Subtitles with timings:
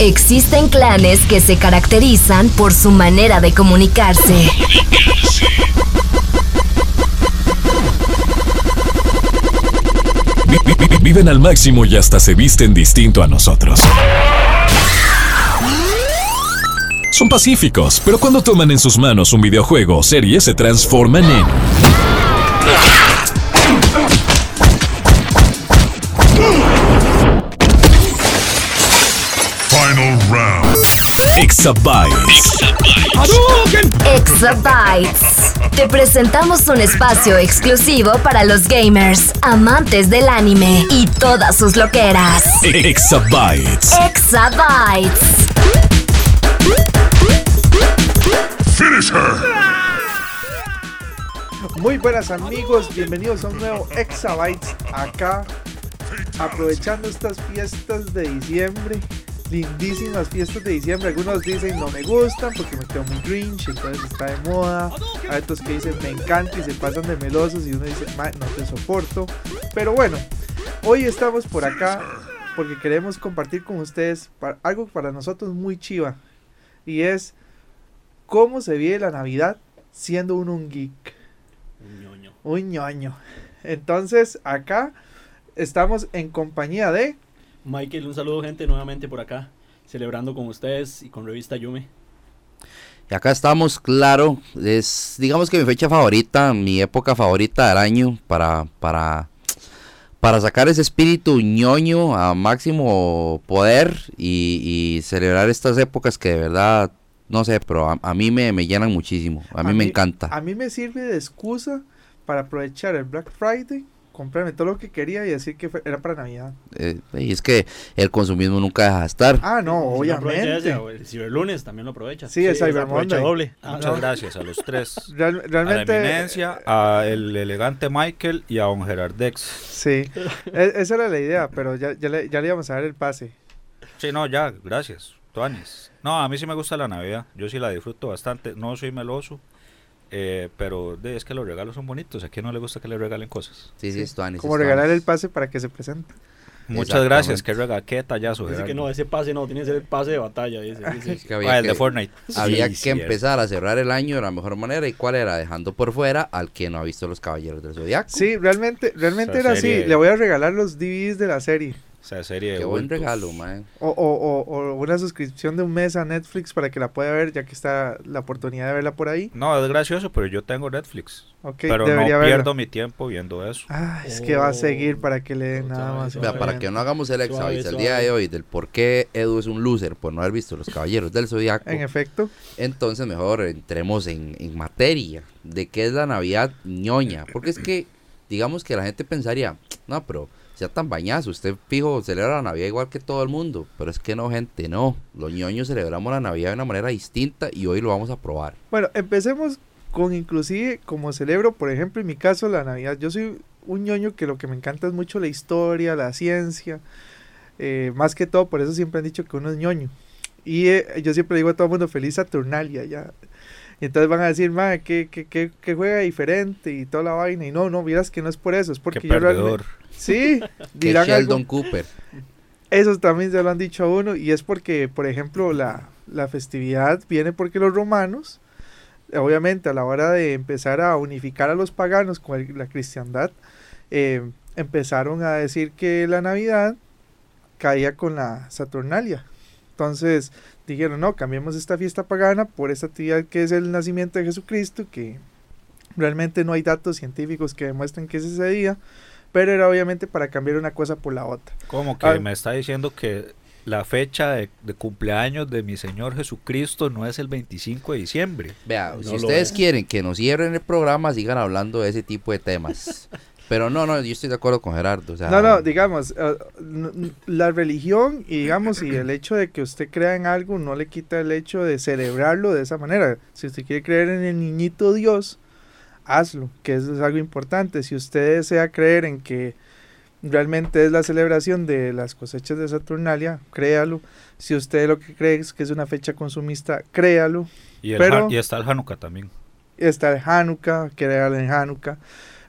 [0.00, 4.48] Existen clanes que se caracterizan por su manera de comunicarse.
[11.00, 13.80] Viven al máximo y hasta se visten distinto a nosotros.
[17.10, 21.44] Son pacíficos, pero cuando toman en sus manos un videojuego o serie se transforman en...
[31.58, 32.52] Exabytes.
[34.14, 35.54] Exabytes.
[35.74, 42.44] Te presentamos un espacio exclusivo para los gamers, amantes del anime y todas sus loqueras.
[42.62, 43.92] Exabytes.
[44.06, 45.18] Exabytes.
[48.76, 49.34] Finish her.
[51.80, 55.44] Muy buenas amigos, bienvenidos a un nuevo Exabytes acá,
[56.38, 59.00] aprovechando estas fiestas de diciembre,
[59.50, 61.08] lindísimas fiestas de diciembre.
[61.08, 64.90] Algunos dicen no me gustan porque me quedo muy grinch, entonces está de moda.
[65.30, 68.30] Hay otros que dicen me encanta y se pasan de melosos y uno dice "Ma,
[68.32, 69.26] no te soporto.
[69.74, 70.18] Pero bueno,
[70.84, 72.02] hoy estamos por acá
[72.56, 74.30] porque queremos compartir con ustedes
[74.62, 76.16] algo para nosotros muy chiva
[76.84, 77.34] y es
[78.26, 79.58] cómo se vive la Navidad
[79.92, 81.14] siendo uno un geek.
[81.80, 82.32] Un ñoño.
[82.44, 83.16] Un ñoño.
[83.64, 84.92] Entonces, acá
[85.56, 87.16] estamos en compañía de.
[87.68, 89.50] Michael, un saludo gente nuevamente por acá,
[89.86, 91.86] celebrando con ustedes y con Revista Yume.
[93.10, 98.18] Y acá estamos, claro, es digamos que mi fecha favorita, mi época favorita del año
[98.26, 99.28] para, para,
[100.18, 106.38] para sacar ese espíritu ñoño a máximo poder y, y celebrar estas épocas que de
[106.38, 106.90] verdad,
[107.28, 110.28] no sé, pero a, a mí me, me llenan muchísimo, a mí me encanta.
[110.30, 111.82] A mí me sirve de excusa
[112.24, 113.84] para aprovechar el Black Friday,
[114.18, 116.52] comprarme todo lo que quería y decir que fue- era para Navidad.
[116.76, 117.66] Eh, y es que
[117.96, 119.38] el consumismo nunca deja de estar.
[119.42, 120.56] Ah, no, Si no obviamente.
[120.58, 122.28] ese, o el Ciberlunes también lo aprovecha.
[122.28, 123.22] Sí, el Cyber Monday.
[123.22, 123.54] doble.
[123.62, 123.96] Muchas no.
[123.96, 124.96] gracias a los tres.
[125.16, 125.96] Real- A la realmente.
[125.96, 129.40] eminencia, a el elegante Michael y a don Gerard Dex.
[129.40, 130.10] Sí,
[130.52, 132.94] e- esa era la idea, pero ya, ya, le, ya le íbamos a dar el
[132.94, 133.32] pase.
[133.98, 135.14] Sí, no, ya, gracias.
[135.32, 135.92] Tuanis.
[136.02, 137.26] No, a mí sí me gusta la Navidad.
[137.36, 138.54] Yo sí la disfruto bastante.
[138.56, 139.38] No soy meloso.
[140.10, 142.24] Eh, pero de, es que los regalos son bonitos.
[142.24, 143.72] ¿A quién no le gusta que le regalen cosas?
[143.76, 146.14] Sí, sí, Stuanis, Como regalar el pase para que se presente.
[146.68, 147.42] Muchas gracias.
[147.42, 150.10] Qué rega, qué tallazo, Dice que no, ese pase no, tiene que ser el pase
[150.10, 150.60] de batalla.
[150.60, 151.12] Dice, dice.
[151.14, 152.12] Es que había Ah, el que- de Fortnite.
[152.36, 153.02] Había Sí, que cierto.
[153.04, 154.86] empezar a cerrar el año de la mejor manera.
[154.86, 155.38] ¿Y cuál era?
[155.38, 158.10] Dejando por fuera al que no ha visto Los Caballeros del Zodiaco.
[158.10, 159.62] Sí, realmente, realmente Esa era así.
[159.62, 161.74] serie- Le voy a regalar los DVDs de la serie.
[162.08, 163.00] O sea, serie de Qué buen bultos.
[163.00, 163.66] regalo, man.
[163.80, 167.12] O, o, o, o una suscripción de un mes a Netflix para que la pueda
[167.12, 169.30] ver, ya que está la oportunidad de verla por ahí.
[169.34, 171.26] No, es gracioso, pero yo tengo Netflix.
[171.42, 172.24] Ok, pero no verla.
[172.24, 173.66] pierdo mi tiempo viendo eso.
[173.68, 176.18] Ah, es que va a seguir para que le den nada más.
[176.18, 179.38] Vea, para que no hagamos el exabytes el día de hoy del por qué Edu
[179.38, 183.42] es un loser por no haber visto Los Caballeros del Zodiaco, En efecto, entonces mejor
[183.42, 187.26] entremos en, en materia de qué es la Navidad ñoña.
[187.30, 187.86] Porque es que,
[188.30, 192.66] digamos que la gente pensaría, no, pero sea tan bañazo, usted fijo celebra la Navidad
[192.66, 193.68] igual que todo el mundo.
[193.78, 194.96] Pero es que no, gente, no.
[195.16, 198.54] Los ñoños celebramos la Navidad de una manera distinta y hoy lo vamos a probar.
[198.72, 199.60] bueno, empecemos
[199.92, 202.98] con inclusive como celebro, por ejemplo, en mi caso, la Navidad.
[202.98, 206.80] Yo soy un ñoño que lo que me encanta es mucho la historia, la ciencia.
[207.60, 209.88] eh, más que todo, por eso siempre han dicho que uno es ñoño.
[210.44, 213.12] Y eh, yo siempre digo a todo el mundo, feliz Saturnalia, ya.
[213.80, 217.12] Y entonces van a decir, madre, que, que, que, que juega diferente y toda la
[217.12, 217.46] vaina.
[217.46, 219.64] Y no, no, miras que no es por eso, es porque Qué yo realmente...
[219.90, 221.16] Sí, Que dirán algo.
[221.36, 221.84] Sheldon Cooper.
[222.70, 226.28] Eso también se lo han dicho a uno y es porque, por ejemplo, la, la
[226.28, 228.40] festividad viene porque los romanos,
[229.14, 233.30] obviamente a la hora de empezar a unificar a los paganos con el- la cristiandad,
[233.90, 234.22] eh,
[234.56, 236.74] empezaron a decir que la Navidad
[237.58, 239.24] caía con la Saturnalia.
[239.70, 240.32] Entonces
[240.74, 244.86] dijeron, no, cambiemos esta fiesta pagana por esta actividad que es el nacimiento de Jesucristo,
[244.90, 245.18] que
[245.96, 248.76] realmente no hay datos científicos que demuestren que es ese día,
[249.32, 251.54] pero era obviamente para cambiar una cosa por la otra.
[251.66, 252.18] Como que Ah.
[252.20, 253.34] me está diciendo que
[253.64, 258.52] la fecha de, de cumpleaños de mi Señor Jesucristo no es el 25 de diciembre.
[258.64, 259.52] Vea, No si ustedes es.
[259.52, 263.08] quieren que nos cierren el programa, sigan hablando de ese tipo de temas.
[263.48, 265.14] Pero no, no, yo estoy de acuerdo con Gerardo.
[265.14, 266.14] O sea, No, no, digamos,
[266.60, 270.74] n- la religión y digamos, y el hecho de que usted crea en algo no
[270.74, 273.16] le quita el hecho de celebrarlo de esa manera.
[273.32, 275.38] Si usted quiere creer en el niñito Dios,
[276.04, 277.82] hazlo, que eso es algo importante.
[277.82, 279.54] Si usted desea creer en que
[280.22, 284.00] realmente es la celebración de las cosechas de Saturnalia, créalo.
[284.36, 287.48] Si usted lo que cree es que es una fecha consumista, créalo.
[287.82, 289.30] Y, el Pero- y está el Hanukkah también.
[289.78, 291.96] está el Hanukkah, crear en Hanukkah.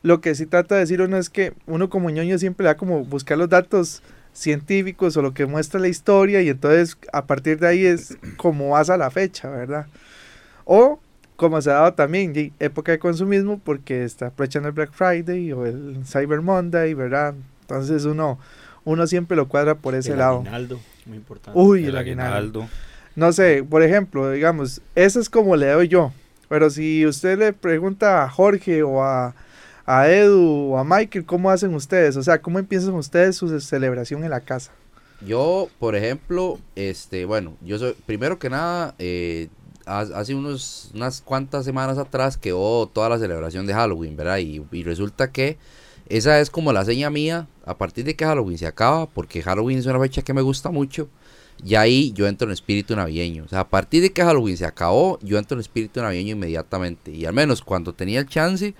[0.01, 3.03] Lo que sí trata de decir uno es que uno como ñoño siempre da como
[3.03, 4.01] buscar los datos
[4.33, 8.69] científicos o lo que muestra la historia y entonces a partir de ahí es como
[8.69, 9.87] vas a la fecha, ¿verdad?
[10.65, 10.99] O
[11.35, 15.51] como se ha dado también y época de consumismo porque está aprovechando el Black Friday
[15.53, 17.33] o el Cyber Monday, ¿verdad?
[17.61, 18.39] Entonces uno,
[18.85, 20.39] uno siempre lo cuadra por ese El lado.
[20.39, 21.59] aguinaldo, muy importante.
[21.59, 22.35] Uy, el, el aguinaldo.
[22.61, 22.69] aguinaldo.
[23.15, 26.13] No sé, por ejemplo, digamos, eso es como le doy yo.
[26.47, 29.35] Pero si usted le pregunta a Jorge o a,
[29.91, 32.15] a Edu o a Michael, ¿cómo hacen ustedes?
[32.15, 34.71] O sea, ¿cómo empiezan ustedes su celebración en la casa?
[35.25, 39.47] Yo, por ejemplo, este, bueno, yo soy, primero que nada, eh,
[39.87, 44.37] ha- hace unos, unas cuantas semanas atrás quedó toda la celebración de Halloween, ¿verdad?
[44.37, 45.57] Y, y resulta que
[46.07, 49.79] esa es como la seña mía, a partir de que Halloween se acaba, porque Halloween
[49.79, 51.09] es una fecha que me gusta mucho,
[51.65, 53.43] y ahí yo entro en espíritu navideño.
[53.43, 57.11] O sea, a partir de que Halloween se acabó, yo entro en espíritu navideño inmediatamente.
[57.11, 58.73] Y al menos cuando tenía el chance,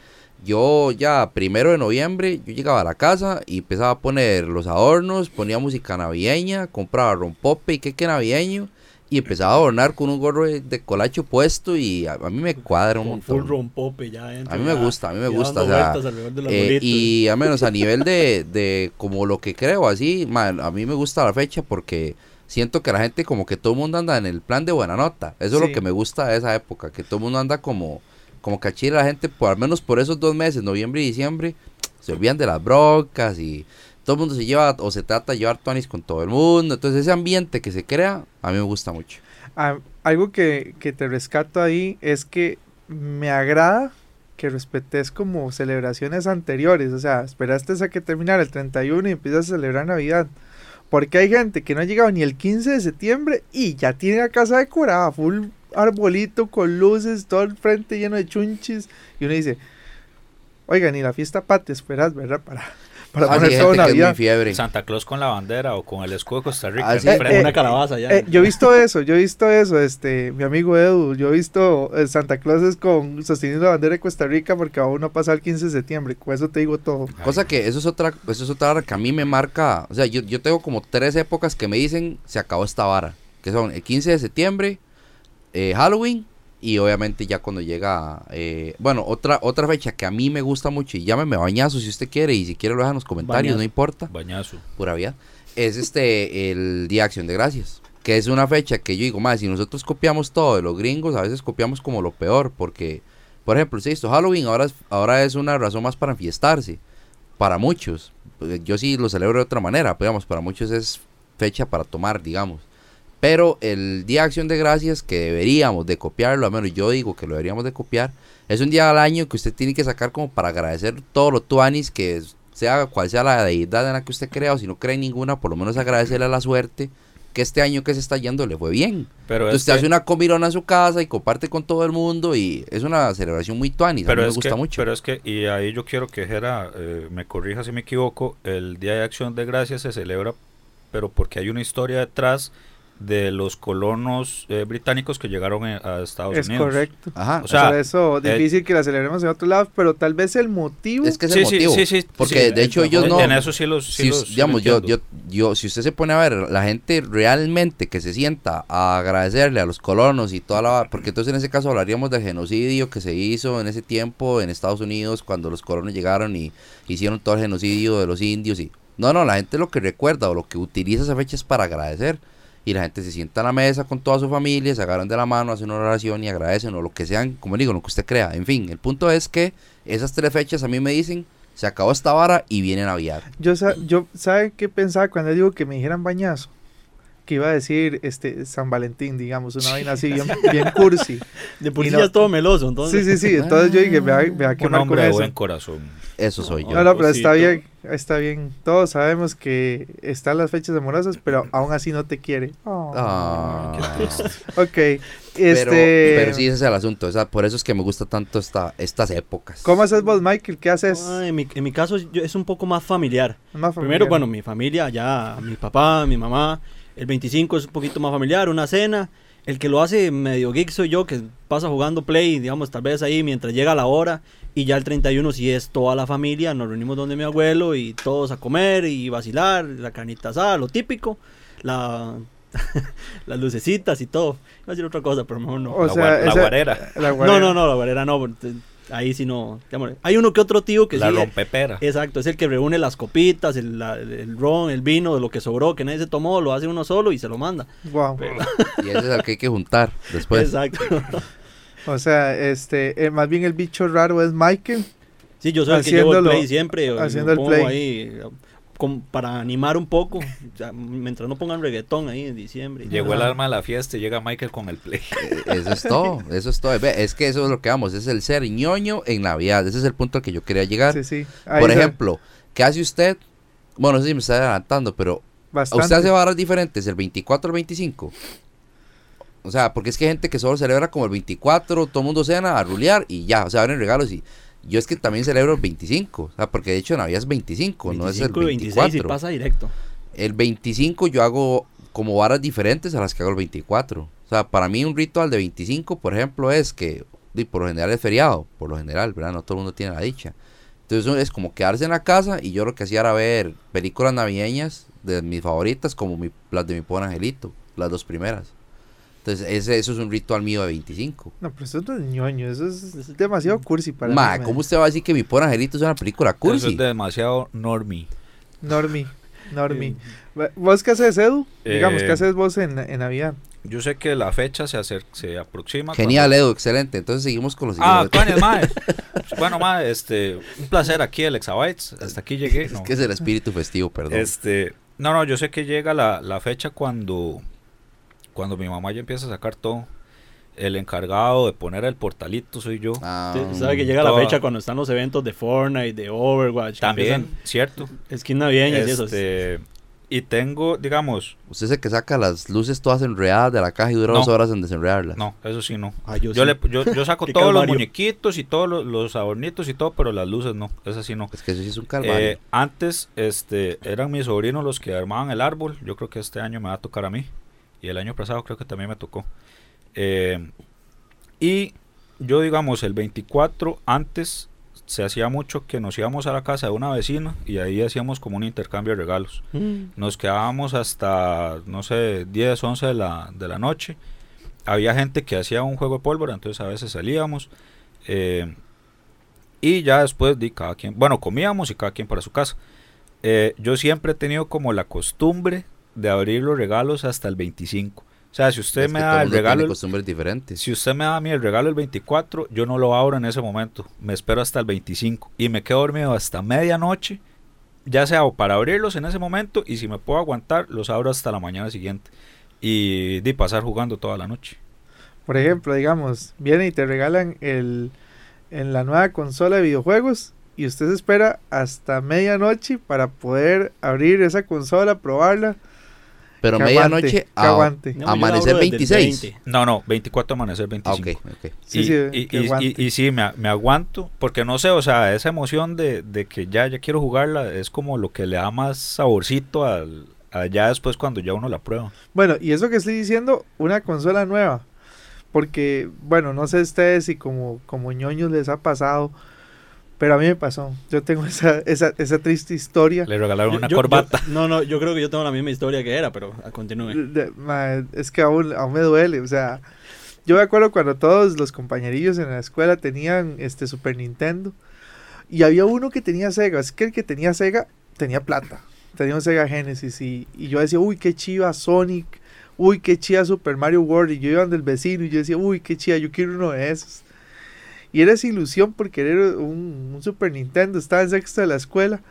[0.44, 4.68] yo ya primero de noviembre, yo llegaba a la casa y empezaba a poner los
[4.68, 8.70] adornos, ponía música navideña, compraba rompope y queque navideño
[9.10, 12.42] y empezaba a adornar con un gorro de, de colacho puesto y a, a mí
[12.42, 13.48] me cuadra un Con full montón.
[13.48, 16.04] rompope ya A mí me gusta, a mí me gusta, o sea,
[16.48, 20.72] Eh, y al menos a nivel de, de como lo que creo así, man, a
[20.72, 22.16] mí me gusta la fecha porque
[22.48, 24.96] siento que la gente como que todo el mundo anda en el plan de buena
[24.96, 25.36] nota.
[25.40, 28.02] Eso es lo que me gusta de esa época, que todo el mundo anda como
[28.50, 31.06] como que a Chile la gente por al menos por esos dos meses, noviembre y
[31.06, 31.54] diciembre,
[32.00, 33.63] se olvidan de las broncas y
[34.04, 36.74] todo el mundo se lleva o se trata de llevar tonis con todo el mundo.
[36.74, 39.19] Entonces ese ambiente que se crea, a mí me gusta mucho.
[39.56, 42.57] Ah, algo que, que te rescato ahí es que
[42.88, 43.92] me agrada
[44.36, 46.92] que respetes como celebraciones anteriores.
[46.92, 50.25] O sea, esperaste a que terminara el 31 y empiezas a celebrar Navidad.
[50.90, 54.18] Porque hay gente que no ha llegado ni el 15 de septiembre y ya tiene
[54.18, 58.89] la casa decorada, full arbolito con luces, todo el frente lleno de chunchis.
[59.19, 59.57] Y uno dice,
[60.66, 62.42] oiga, ni la fiesta patria esperas, ¿verdad?
[62.42, 62.62] Para,
[63.12, 64.13] para Ah, poner muy Navidad.
[64.16, 64.54] fiebre.
[64.54, 66.89] Santa Claus con la bandera o con el escudo de Costa Rica.
[66.92, 67.07] Ah, sí.
[67.10, 67.38] Eh, frente.
[67.38, 68.10] eh, una calabaza ya.
[68.12, 71.31] Eh, yo he visto eso, yo he visto eso, este, mi amigo Edu, yo he
[71.31, 75.12] visto eh, Santa Claus es con sosteniendo la bandera de Costa Rica porque aún no
[75.12, 77.07] pasa el 15 de septiembre, con eso te digo todo.
[77.24, 79.95] Cosa que eso es otra, eso es otra vara que a mí me marca, o
[79.95, 83.51] sea, yo, yo tengo como tres épocas que me dicen se acabó esta vara, que
[83.51, 84.77] son el 15 de septiembre,
[85.54, 86.25] eh, Halloween
[86.62, 90.69] y obviamente ya cuando llega, eh, bueno, otra otra fecha que a mí me gusta
[90.69, 93.54] mucho y llámeme bañazo si usted quiere y si quiere lo deja en los comentarios,
[93.54, 93.57] Bañazo.
[93.57, 94.57] no importa, Bañazo.
[94.75, 95.16] pura vida,
[95.56, 99.19] es este, el Día de Acción de Gracias, que es una fecha que yo digo,
[99.19, 103.02] más si nosotros copiamos todo de los gringos, a veces copiamos como lo peor, porque,
[103.45, 106.78] por ejemplo, si esto Halloween ahora es, ahora es una razón más para enfiestarse,
[107.38, 108.12] para muchos,
[108.66, 111.00] yo sí lo celebro de otra manera, pero digamos, para muchos es
[111.38, 112.69] fecha para tomar, digamos.
[113.19, 117.16] Pero el Día de Acción de Gracias, que deberíamos de copiarlo, al menos yo digo
[117.16, 118.12] que lo deberíamos de copiar,
[118.48, 121.42] es un día al año que usted tiene que sacar como para agradecer todo lo
[121.42, 122.21] tuanis, que
[122.54, 125.01] sea cual sea la deidad en la que usted crea, o si no cree en
[125.01, 126.89] ninguna, por lo menos agradecerle a la suerte
[127.33, 129.06] que este año que se está yendo le fue bien.
[129.27, 131.86] Pero Entonces es usted que- hace una comilona en su casa y comparte con todo
[131.86, 134.81] el mundo y es una celebración muy tuanis, a pero mí me gusta que, mucho.
[134.81, 138.36] Pero es que, y ahí yo quiero que Jera eh, me corrija si me equivoco,
[138.44, 140.33] el Día de Acción de Gracias se celebra,
[140.92, 142.51] pero porque hay una historia detrás
[143.00, 146.66] de los colonos eh, británicos que llegaron eh, a Estados Es Unidos.
[146.68, 147.12] correcto.
[147.16, 147.42] Ajá.
[147.44, 150.36] o sea, Por eso eh, difícil que la celebremos en otros lados, pero tal vez
[150.36, 151.74] el motivo Es que es Sí, el sí, motivo.
[151.75, 153.22] sí, sí, porque sí, de hecho ellos no...
[153.22, 153.86] En eso sí los...
[153.86, 154.98] sí si los- digamos, yo, yo,
[155.30, 159.62] yo, si usted se pone a ver, la gente realmente que se sienta a agradecerle
[159.62, 160.88] a los colonos y toda la...
[160.92, 164.50] Porque entonces en ese caso hablaríamos del genocidio que se hizo en ese tiempo en
[164.50, 166.52] Estados Unidos cuando los colonos llegaron y
[166.88, 168.71] hicieron todo el genocidio de los indios y...
[168.97, 171.64] No, no, la gente lo que recuerda o lo que utiliza esa fecha es para
[171.64, 172.19] agradecer.
[172.66, 175.18] Y la gente se sienta a la mesa con toda su familia, se agarran de
[175.18, 177.87] la mano, hacen una oración y agradecen o lo que sean, como digo, lo que
[177.87, 178.31] usted crea.
[178.33, 179.54] En fin, el punto es que
[179.85, 181.25] esas tres fechas a mí me dicen,
[181.56, 183.23] se acabó esta vara y viene Navidad.
[183.39, 186.49] yo sa- yo sabe qué pensaba cuando digo que me dijeran bañazo,
[187.30, 191.19] que iba a decir este San Valentín, digamos, una vaina así bien, bien cursi.
[191.59, 193.06] De por sí no- ya es todo meloso, entonces.
[193.06, 195.18] Sí, sí, sí, entonces yo dije, vea, vea qué mal con hombre de eso.
[195.19, 195.78] buen corazón.
[196.18, 196.71] Eso soy yo.
[196.71, 198.52] No, no, pero está bien, está bien.
[198.66, 202.52] Todos sabemos que están las fechas amorosas, pero aún así no te quiere.
[202.66, 202.92] Oh.
[202.95, 203.78] Ah.
[204.56, 205.02] Ok, pero,
[205.71, 206.14] este...
[206.18, 207.07] pero sí, ese es el asunto.
[207.07, 209.62] o sea, por eso es que me gusta tanto esta, estas épocas.
[209.62, 210.57] ¿Cómo haces vos, Michael?
[210.57, 211.06] ¿Qué haces?
[211.07, 213.38] Ah, en, mi, en mi caso yo- es un poco más familiar.
[213.54, 214.09] Más Primero, familiar.
[214.09, 216.59] bueno, mi familia, ya mi papá, mi mamá.
[217.00, 219.10] El 25 es un poquito más familiar, una cena.
[219.46, 223.02] El que lo hace medio geek soy yo, que pasa jugando play, digamos, tal vez
[223.02, 224.22] ahí mientras llega la hora.
[224.54, 227.94] Y ya el 31 sí es toda la familia, nos reunimos donde mi abuelo y
[227.94, 231.18] todos a comer y vacilar, la carnita asada, lo típico,
[231.62, 232.16] la,
[233.28, 234.38] las lucecitas y todo.
[234.64, 235.74] Iba a decir otra cosa, pero mejor no.
[235.74, 236.92] O la, sea, gua- la esa- guarera.
[236.98, 237.40] La No, guarera.
[237.40, 238.28] no, no, la barrera no.
[238.92, 239.60] Ahí sí no.
[239.69, 241.16] digamos, hay uno que otro tío que La sí.
[241.16, 241.78] rompepera.
[241.81, 245.30] Exacto, es el que reúne las copitas, el, la- el ron, el vino, de lo
[245.30, 247.68] que sobró, que nadie se tomó, lo hace uno solo y se lo manda.
[247.92, 248.18] Wow.
[248.84, 250.44] Y ese es el que hay que juntar después.
[250.44, 250.80] Exacto.
[251.88, 254.84] O sea, este, eh, más bien el bicho raro es Michael.
[255.40, 257.00] Sí, yo soy el que llevo el play siempre.
[257.00, 257.64] haciendo el play.
[257.66, 258.24] ahí eh,
[258.80, 262.88] con- para animar un poco, o sea, mientras no pongan reggaetón ahí en diciembre.
[262.90, 265.02] Llegó el alma de la fiesta y llega Michael con el play.
[265.21, 266.74] Eh, Eso es todo, eso es todo.
[266.74, 269.68] Es que eso es lo que vamos, es el ser ñoño en Navidad.
[269.68, 270.94] Ese es el punto al que yo quería llegar.
[270.94, 271.28] Sí, sí.
[271.45, 272.19] Ahí Por está, ejemplo,
[272.54, 273.18] ¿qué hace usted?
[273.78, 275.21] Bueno, no sé si me está adelantando, pero
[275.52, 275.83] bastante.
[275.83, 278.12] ¿usted hace varas diferentes el 24 al 25?
[279.44, 282.06] O sea, porque es que hay gente que solo celebra como el 24, todo el
[282.06, 284.24] mundo cena a rulear y ya, o sea, abren regalos y
[284.68, 287.94] yo es que también celebro el 25, o sea, porque de hecho Navidad es 25,
[287.94, 289.07] no es el 25 y 26 y 24.
[289.07, 289.69] pasa directo.
[290.13, 294.01] El 25 yo hago como varas diferentes a las que hago el 24.
[294.01, 297.06] O sea, para mí un ritual de 25, por ejemplo, es que
[297.51, 299.31] por lo general es feriado, por lo general, ¿verdad?
[299.31, 300.33] No todo el mundo tiene la dicha.
[300.81, 304.13] Entonces es como quedarse en la casa y yo lo que hacía era ver películas
[304.13, 308.54] navideñas de mis favoritas, como mi, las de mi pobre angelito, las dos primeras.
[309.31, 311.31] Entonces ese, eso es un ritual mío de 25.
[311.42, 314.44] No, pero eso no es ñoño, eso es demasiado cursi para Ma, mí.
[314.45, 316.71] ¿cómo usted va a decir que mi pobre angelito es una película Eso cursi?
[316.71, 318.07] es demasiado normie.
[318.62, 319.06] Normi,
[319.54, 319.95] Normi.
[320.56, 321.45] ¿Vos qué haces, Edu?
[321.66, 323.33] Digamos, Eh, ¿qué haces vos en, en Navidad?
[323.64, 325.94] Yo sé que la fecha se, acer- se aproxima.
[325.94, 326.98] Genial, Edu, excelente.
[326.98, 328.40] Entonces seguimos con los Ah, siguientes.
[328.40, 328.69] Tuanes, mae.
[329.38, 331.94] Bueno, mae, este, un placer aquí el Exabytes.
[332.02, 332.64] Hasta aquí llegué.
[332.64, 334.14] Es que es el espíritu festivo, perdón.
[334.19, 337.42] Este, no, no, yo sé que llega la, la fecha cuando,
[338.40, 339.86] cuando mi mamá ya empieza a sacar todo.
[340.56, 342.94] El encargado de poner el portalito soy yo.
[343.02, 346.80] Ah, sabe que llega la fecha cuando están los eventos de Fortnite, de Overwatch.
[346.80, 347.90] También, empiezan cierto.
[348.16, 349.04] Skin navideñas y eso.
[349.06, 349.60] Este,
[350.10, 353.92] y tengo, digamos, Usted es el que saca las luces todas enredadas de la caja
[353.92, 354.19] y dura No.
[354.19, 355.18] dos horas en desenredarlas.
[355.18, 355.94] no, eso sí no.
[356.06, 356.48] Ah, yo Yo, sí.
[356.64, 360.12] le, yo, yo saco todos los muñequitos y todos los, los adornitos y todo, pero
[360.12, 361.30] las luces no, esas sí no.
[361.34, 362.16] Es que eso sí es un calvario.
[362.31, 365.78] Eh, antes este, eran mis sobrinos los que armaban el árbol.
[365.86, 367.28] Yo creo que este año me va a tocar a mí.
[367.81, 369.26] Y el año pasado creo que también me tocó.
[369.95, 370.52] Eh,
[371.40, 371.74] y
[372.19, 374.50] yo, digamos, el 24 antes
[374.86, 378.19] se hacía mucho que nos íbamos a la casa de una vecina y ahí hacíamos
[378.19, 379.44] como un intercambio de regalos.
[379.54, 379.83] Mm.
[379.95, 383.98] Nos quedábamos hasta, no sé, 10, 11 de la, de la noche.
[384.66, 387.50] Había gente que hacía un juego de pólvora, entonces a veces salíamos.
[388.07, 388.56] eh,
[389.62, 392.56] y ya después di cada quien, bueno, comíamos y cada quien para su casa.
[393.24, 395.66] Eh, yo siempre he tenido como la costumbre
[395.96, 398.04] de abrir los regalos hasta el 25.
[398.31, 400.60] O sea, si usted Es me da el regalo, costumbres diferentes.
[400.62, 403.26] si usted me da a mí el regalo el 24, yo no lo abro en
[403.26, 403.88] ese momento.
[404.00, 407.22] Me espero hasta el 25 y me quedo dormido hasta medianoche,
[407.86, 411.10] ya sea o para abrirlos en ese momento y si me puedo aguantar, los abro
[411.10, 412.12] hasta la mañana siguiente.
[412.62, 414.58] Y de pasar jugando toda la noche.
[415.26, 417.92] Por ejemplo, digamos, viene y te regalan el
[418.52, 424.22] en la nueva consola de videojuegos y usted se espera hasta medianoche para poder abrir
[424.22, 425.56] esa consola, probarla.
[426.42, 427.94] Pero que medianoche aguante, a-.
[428.00, 429.22] No, amanecer abro desde el 26.
[429.22, 429.42] 20.
[429.46, 431.19] No, no, 24 amanecer Ah, 25.
[431.19, 431.52] ok, ok.
[431.66, 432.28] Sí, y, sí, y-
[432.81, 436.26] y- y sí, me, me aguanto, porque no sé, o sea, esa emoción de, de
[436.26, 440.46] que ya, ya quiero jugarla es como lo que le da más saborcito al, a
[440.46, 441.92] ya después cuando ya uno la prueba.
[442.14, 444.62] Bueno, y eso que estoy diciendo, una consola nueva.
[445.31, 449.12] Porque, bueno, no sé ustedes si como, como ñoños les ha pasado,
[450.00, 450.74] pero a mí me pasó.
[450.90, 453.06] Yo tengo esa, esa, esa triste historia.
[453.06, 454.20] Le regalaron Yo- una yo- corbata.
[454.26, 456.50] yo- no, no, yo creo que yo tengo la misma historia que era, pero ah,
[456.52, 456.94] continúe.
[456.96, 459.62] De- ma, es que aún, aún me duele, o sea,
[460.26, 464.54] yo me acuerdo cuando todos los compañerillos en la escuela tenían este Super Nintendo
[465.30, 468.62] y había uno que tenía Sega, es que el que tenía Sega tenía plata,
[468.96, 472.06] tenía un Sega Genesis y, y yo decía, uy, qué chiva Sonic,
[472.58, 475.60] uy, qué chiva Super Mario World y yo iba del vecino y yo decía, uy,
[475.60, 477.04] qué chiva, yo quiero uno de esos.
[477.92, 481.56] Y era esa ilusión por querer un, un Super Nintendo, estaba en sexto de la
[481.56, 482.02] escuela.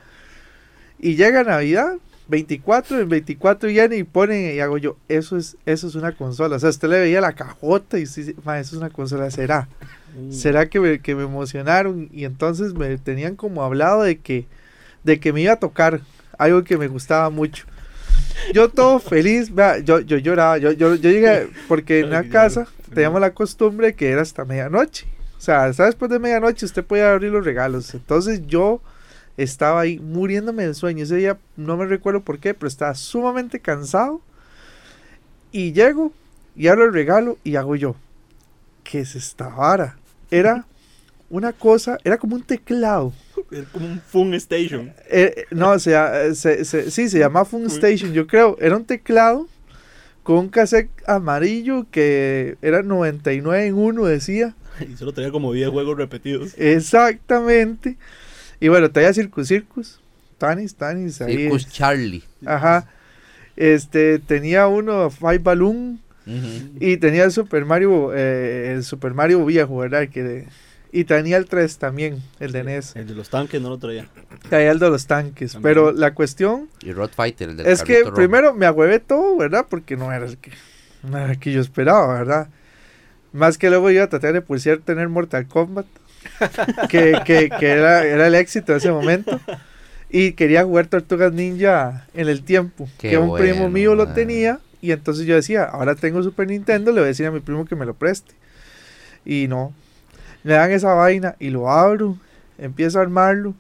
[0.99, 1.95] Y llega Navidad,
[2.29, 6.57] 24, el 24 viene y ponen y hago yo, eso es, eso es una consola.
[6.57, 9.31] O sea, usted le veía la cajota y usted dice, "Ma, eso es una consola,
[9.31, 9.69] ¿será?
[10.17, 10.33] Mm.
[10.33, 12.09] ¿Será que me, que me emocionaron?
[12.13, 14.47] Y entonces me tenían como hablado de que,
[15.05, 16.01] de que me iba a tocar
[16.37, 17.67] algo que me gustaba mucho.
[18.53, 22.67] Yo todo feliz, vea, yo, yo lloraba, yo, yo, yo llegué, porque en la casa
[22.93, 25.07] teníamos la costumbre que era hasta medianoche.
[25.39, 27.95] O sea, hasta después de medianoche usted podía abrir los regalos.
[27.95, 28.83] Entonces yo
[29.37, 31.05] estaba ahí muriéndome de sueño.
[31.05, 34.21] Ese día no me recuerdo por qué, pero estaba sumamente cansado.
[35.53, 36.13] Y llego
[36.57, 37.95] y abro el regalo y hago yo.
[38.85, 39.97] ¿Qué es esta vara?
[40.31, 40.67] Era
[41.31, 43.13] una cosa, era como un teclado.
[43.51, 44.93] Es como un Fun Station.
[45.09, 48.57] Eh, eh, no, se, eh, se- se- sí, se llama Fun Station, yo creo.
[48.61, 49.47] Era un teclado
[50.23, 54.55] con un cassette amarillo que era 99 en 1, decía.
[54.93, 56.55] Y solo tenía como 10 juegos repetidos.
[56.57, 57.97] Exactamente.
[58.61, 60.01] Y bueno, traía Circus Circus.
[60.39, 61.21] Tanis, Tanis.
[61.21, 61.73] Ahí Circus es.
[61.73, 62.23] Charlie.
[62.47, 62.89] Ajá.
[63.57, 66.01] Este, tenía uno, Five Balloon.
[66.79, 70.09] Y tenía el Super Mario, eh, el Super Mario viejo, ¿verdad?
[70.11, 70.47] Que,
[70.93, 72.97] y tenía el 3 también, el de NES.
[72.97, 74.09] El de los tanques no lo traía.
[74.49, 75.53] Traía el de los tanques.
[75.53, 75.63] También.
[75.75, 78.15] Pero la cuestión Y Rod Fighter, el del es que rojo.
[78.15, 79.67] primero me agüevé todo, ¿verdad?
[79.69, 80.51] Porque no era el que,
[81.03, 82.49] no era el que yo esperaba, ¿verdad?
[83.33, 85.87] Más que luego iba a tratar de pulsar tener Mortal Kombat,
[86.89, 89.41] que, que, que era, era el éxito de ese momento.
[90.11, 92.89] Y quería jugar Tortugas Ninja en el tiempo.
[92.99, 94.15] Qué que un primo bueno, mío lo man.
[94.15, 94.61] tenía.
[94.81, 97.67] Y entonces yo decía, ahora tengo Super Nintendo, le voy a decir a mi primo
[97.67, 98.33] que me lo preste.
[99.25, 99.75] Y no.
[100.45, 102.17] Me dan esa vaina y lo abro.
[102.57, 103.55] Empiezo a armarlo.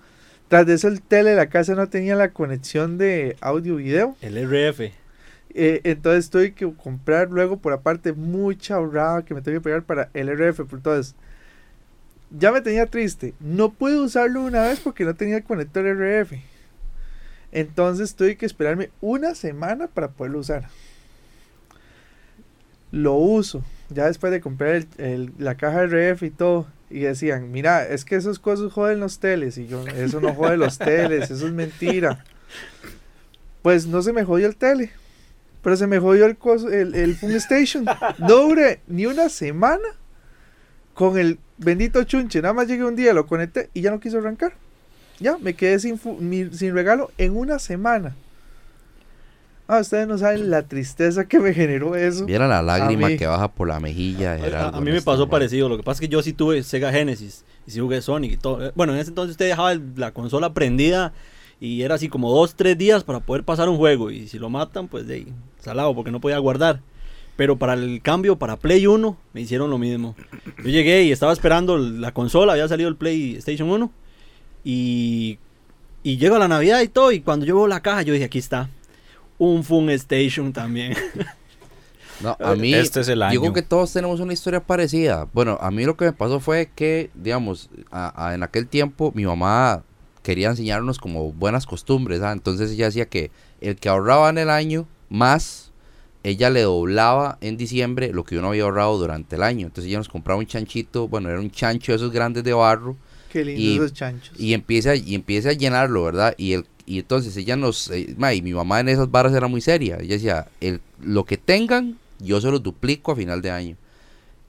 [0.48, 4.16] Tras de eso el tele de la casa no tenía la conexión de audio-video.
[4.22, 4.92] El RF.
[5.54, 9.82] Eh, entonces tuve que comprar luego por aparte mucha ahorrada que me tengo que pegar
[9.82, 10.60] para el RF.
[10.72, 11.14] Entonces,
[12.30, 13.34] ya me tenía triste.
[13.40, 16.32] No pude usarlo una vez porque no tenía el conector RF.
[17.50, 20.68] Entonces tuve que esperarme una semana para poderlo usar.
[22.90, 23.62] Lo uso.
[23.90, 26.66] Ya después de comprar el- el- la caja RF y todo.
[26.90, 29.58] Y decían, mira, es que esas cosas joden los teles.
[29.58, 32.24] Y yo, eso no jode los teles, eso es mentira.
[33.62, 34.92] Pues no se me jodió el tele.
[35.62, 37.84] Pero se me jodió el, coso- el, el Fun Station.
[38.18, 39.88] No duré ni una semana
[40.94, 42.40] con el bendito chunche.
[42.42, 44.52] Nada más llegué un día, lo conecté y ya no quiso arrancar.
[45.20, 48.14] Ya, me quedé sin, mi- sin regalo en una semana.
[49.70, 52.24] Ah, ustedes no saben la tristeza que me generó eso.
[52.24, 54.32] Viera la lágrima que baja por la mejilla.
[54.34, 55.68] A, Gerardo a mí me este pasó parecido.
[55.68, 58.36] Lo que pasa es que yo sí tuve Sega Genesis y sí jugué Sonic y
[58.38, 58.72] todo.
[58.74, 61.12] Bueno, en ese entonces usted dejaba el- la consola prendida
[61.60, 64.10] y era así como dos, tres días para poder pasar un juego.
[64.10, 65.26] Y si lo matan, pues de ahí,
[65.60, 66.80] salado, porque no podía guardar.
[67.36, 70.16] Pero para el cambio, para Play 1, me hicieron lo mismo.
[70.58, 73.92] Yo llegué y estaba esperando la consola, había salido el PlayStation 1.
[74.64, 75.38] Y,
[76.02, 77.12] y llego a la Navidad y todo.
[77.12, 78.68] Y cuando yo veo la caja, yo dije, aquí está.
[79.38, 80.94] Un Fun Station también.
[82.20, 83.40] No, a mí, Este es el yo año.
[83.42, 85.28] creo que todos tenemos una historia parecida.
[85.32, 89.12] Bueno, a mí lo que me pasó fue que, digamos, a- a- en aquel tiempo
[89.14, 89.84] mi mamá
[90.28, 92.32] quería enseñarnos como buenas costumbres, ¿ah?
[92.32, 93.30] entonces ella decía que
[93.62, 95.70] el que ahorraba en el año más,
[96.22, 99.68] ella le doblaba en diciembre lo que uno había ahorrado durante el año.
[99.68, 102.94] Entonces ella nos compraba un chanchito, bueno, era un chancho de esos grandes de barro
[103.32, 104.38] Qué lindos Y- esos chanchos.
[104.38, 106.34] y empieza y empieza a llenarlo, ¿verdad?
[106.36, 109.46] Y el y entonces ella nos eh, ma, y mi mamá en esas barras era
[109.48, 109.96] muy seria.
[109.98, 113.76] Ella decía, el lo que tengan, yo se los duplico a final de año.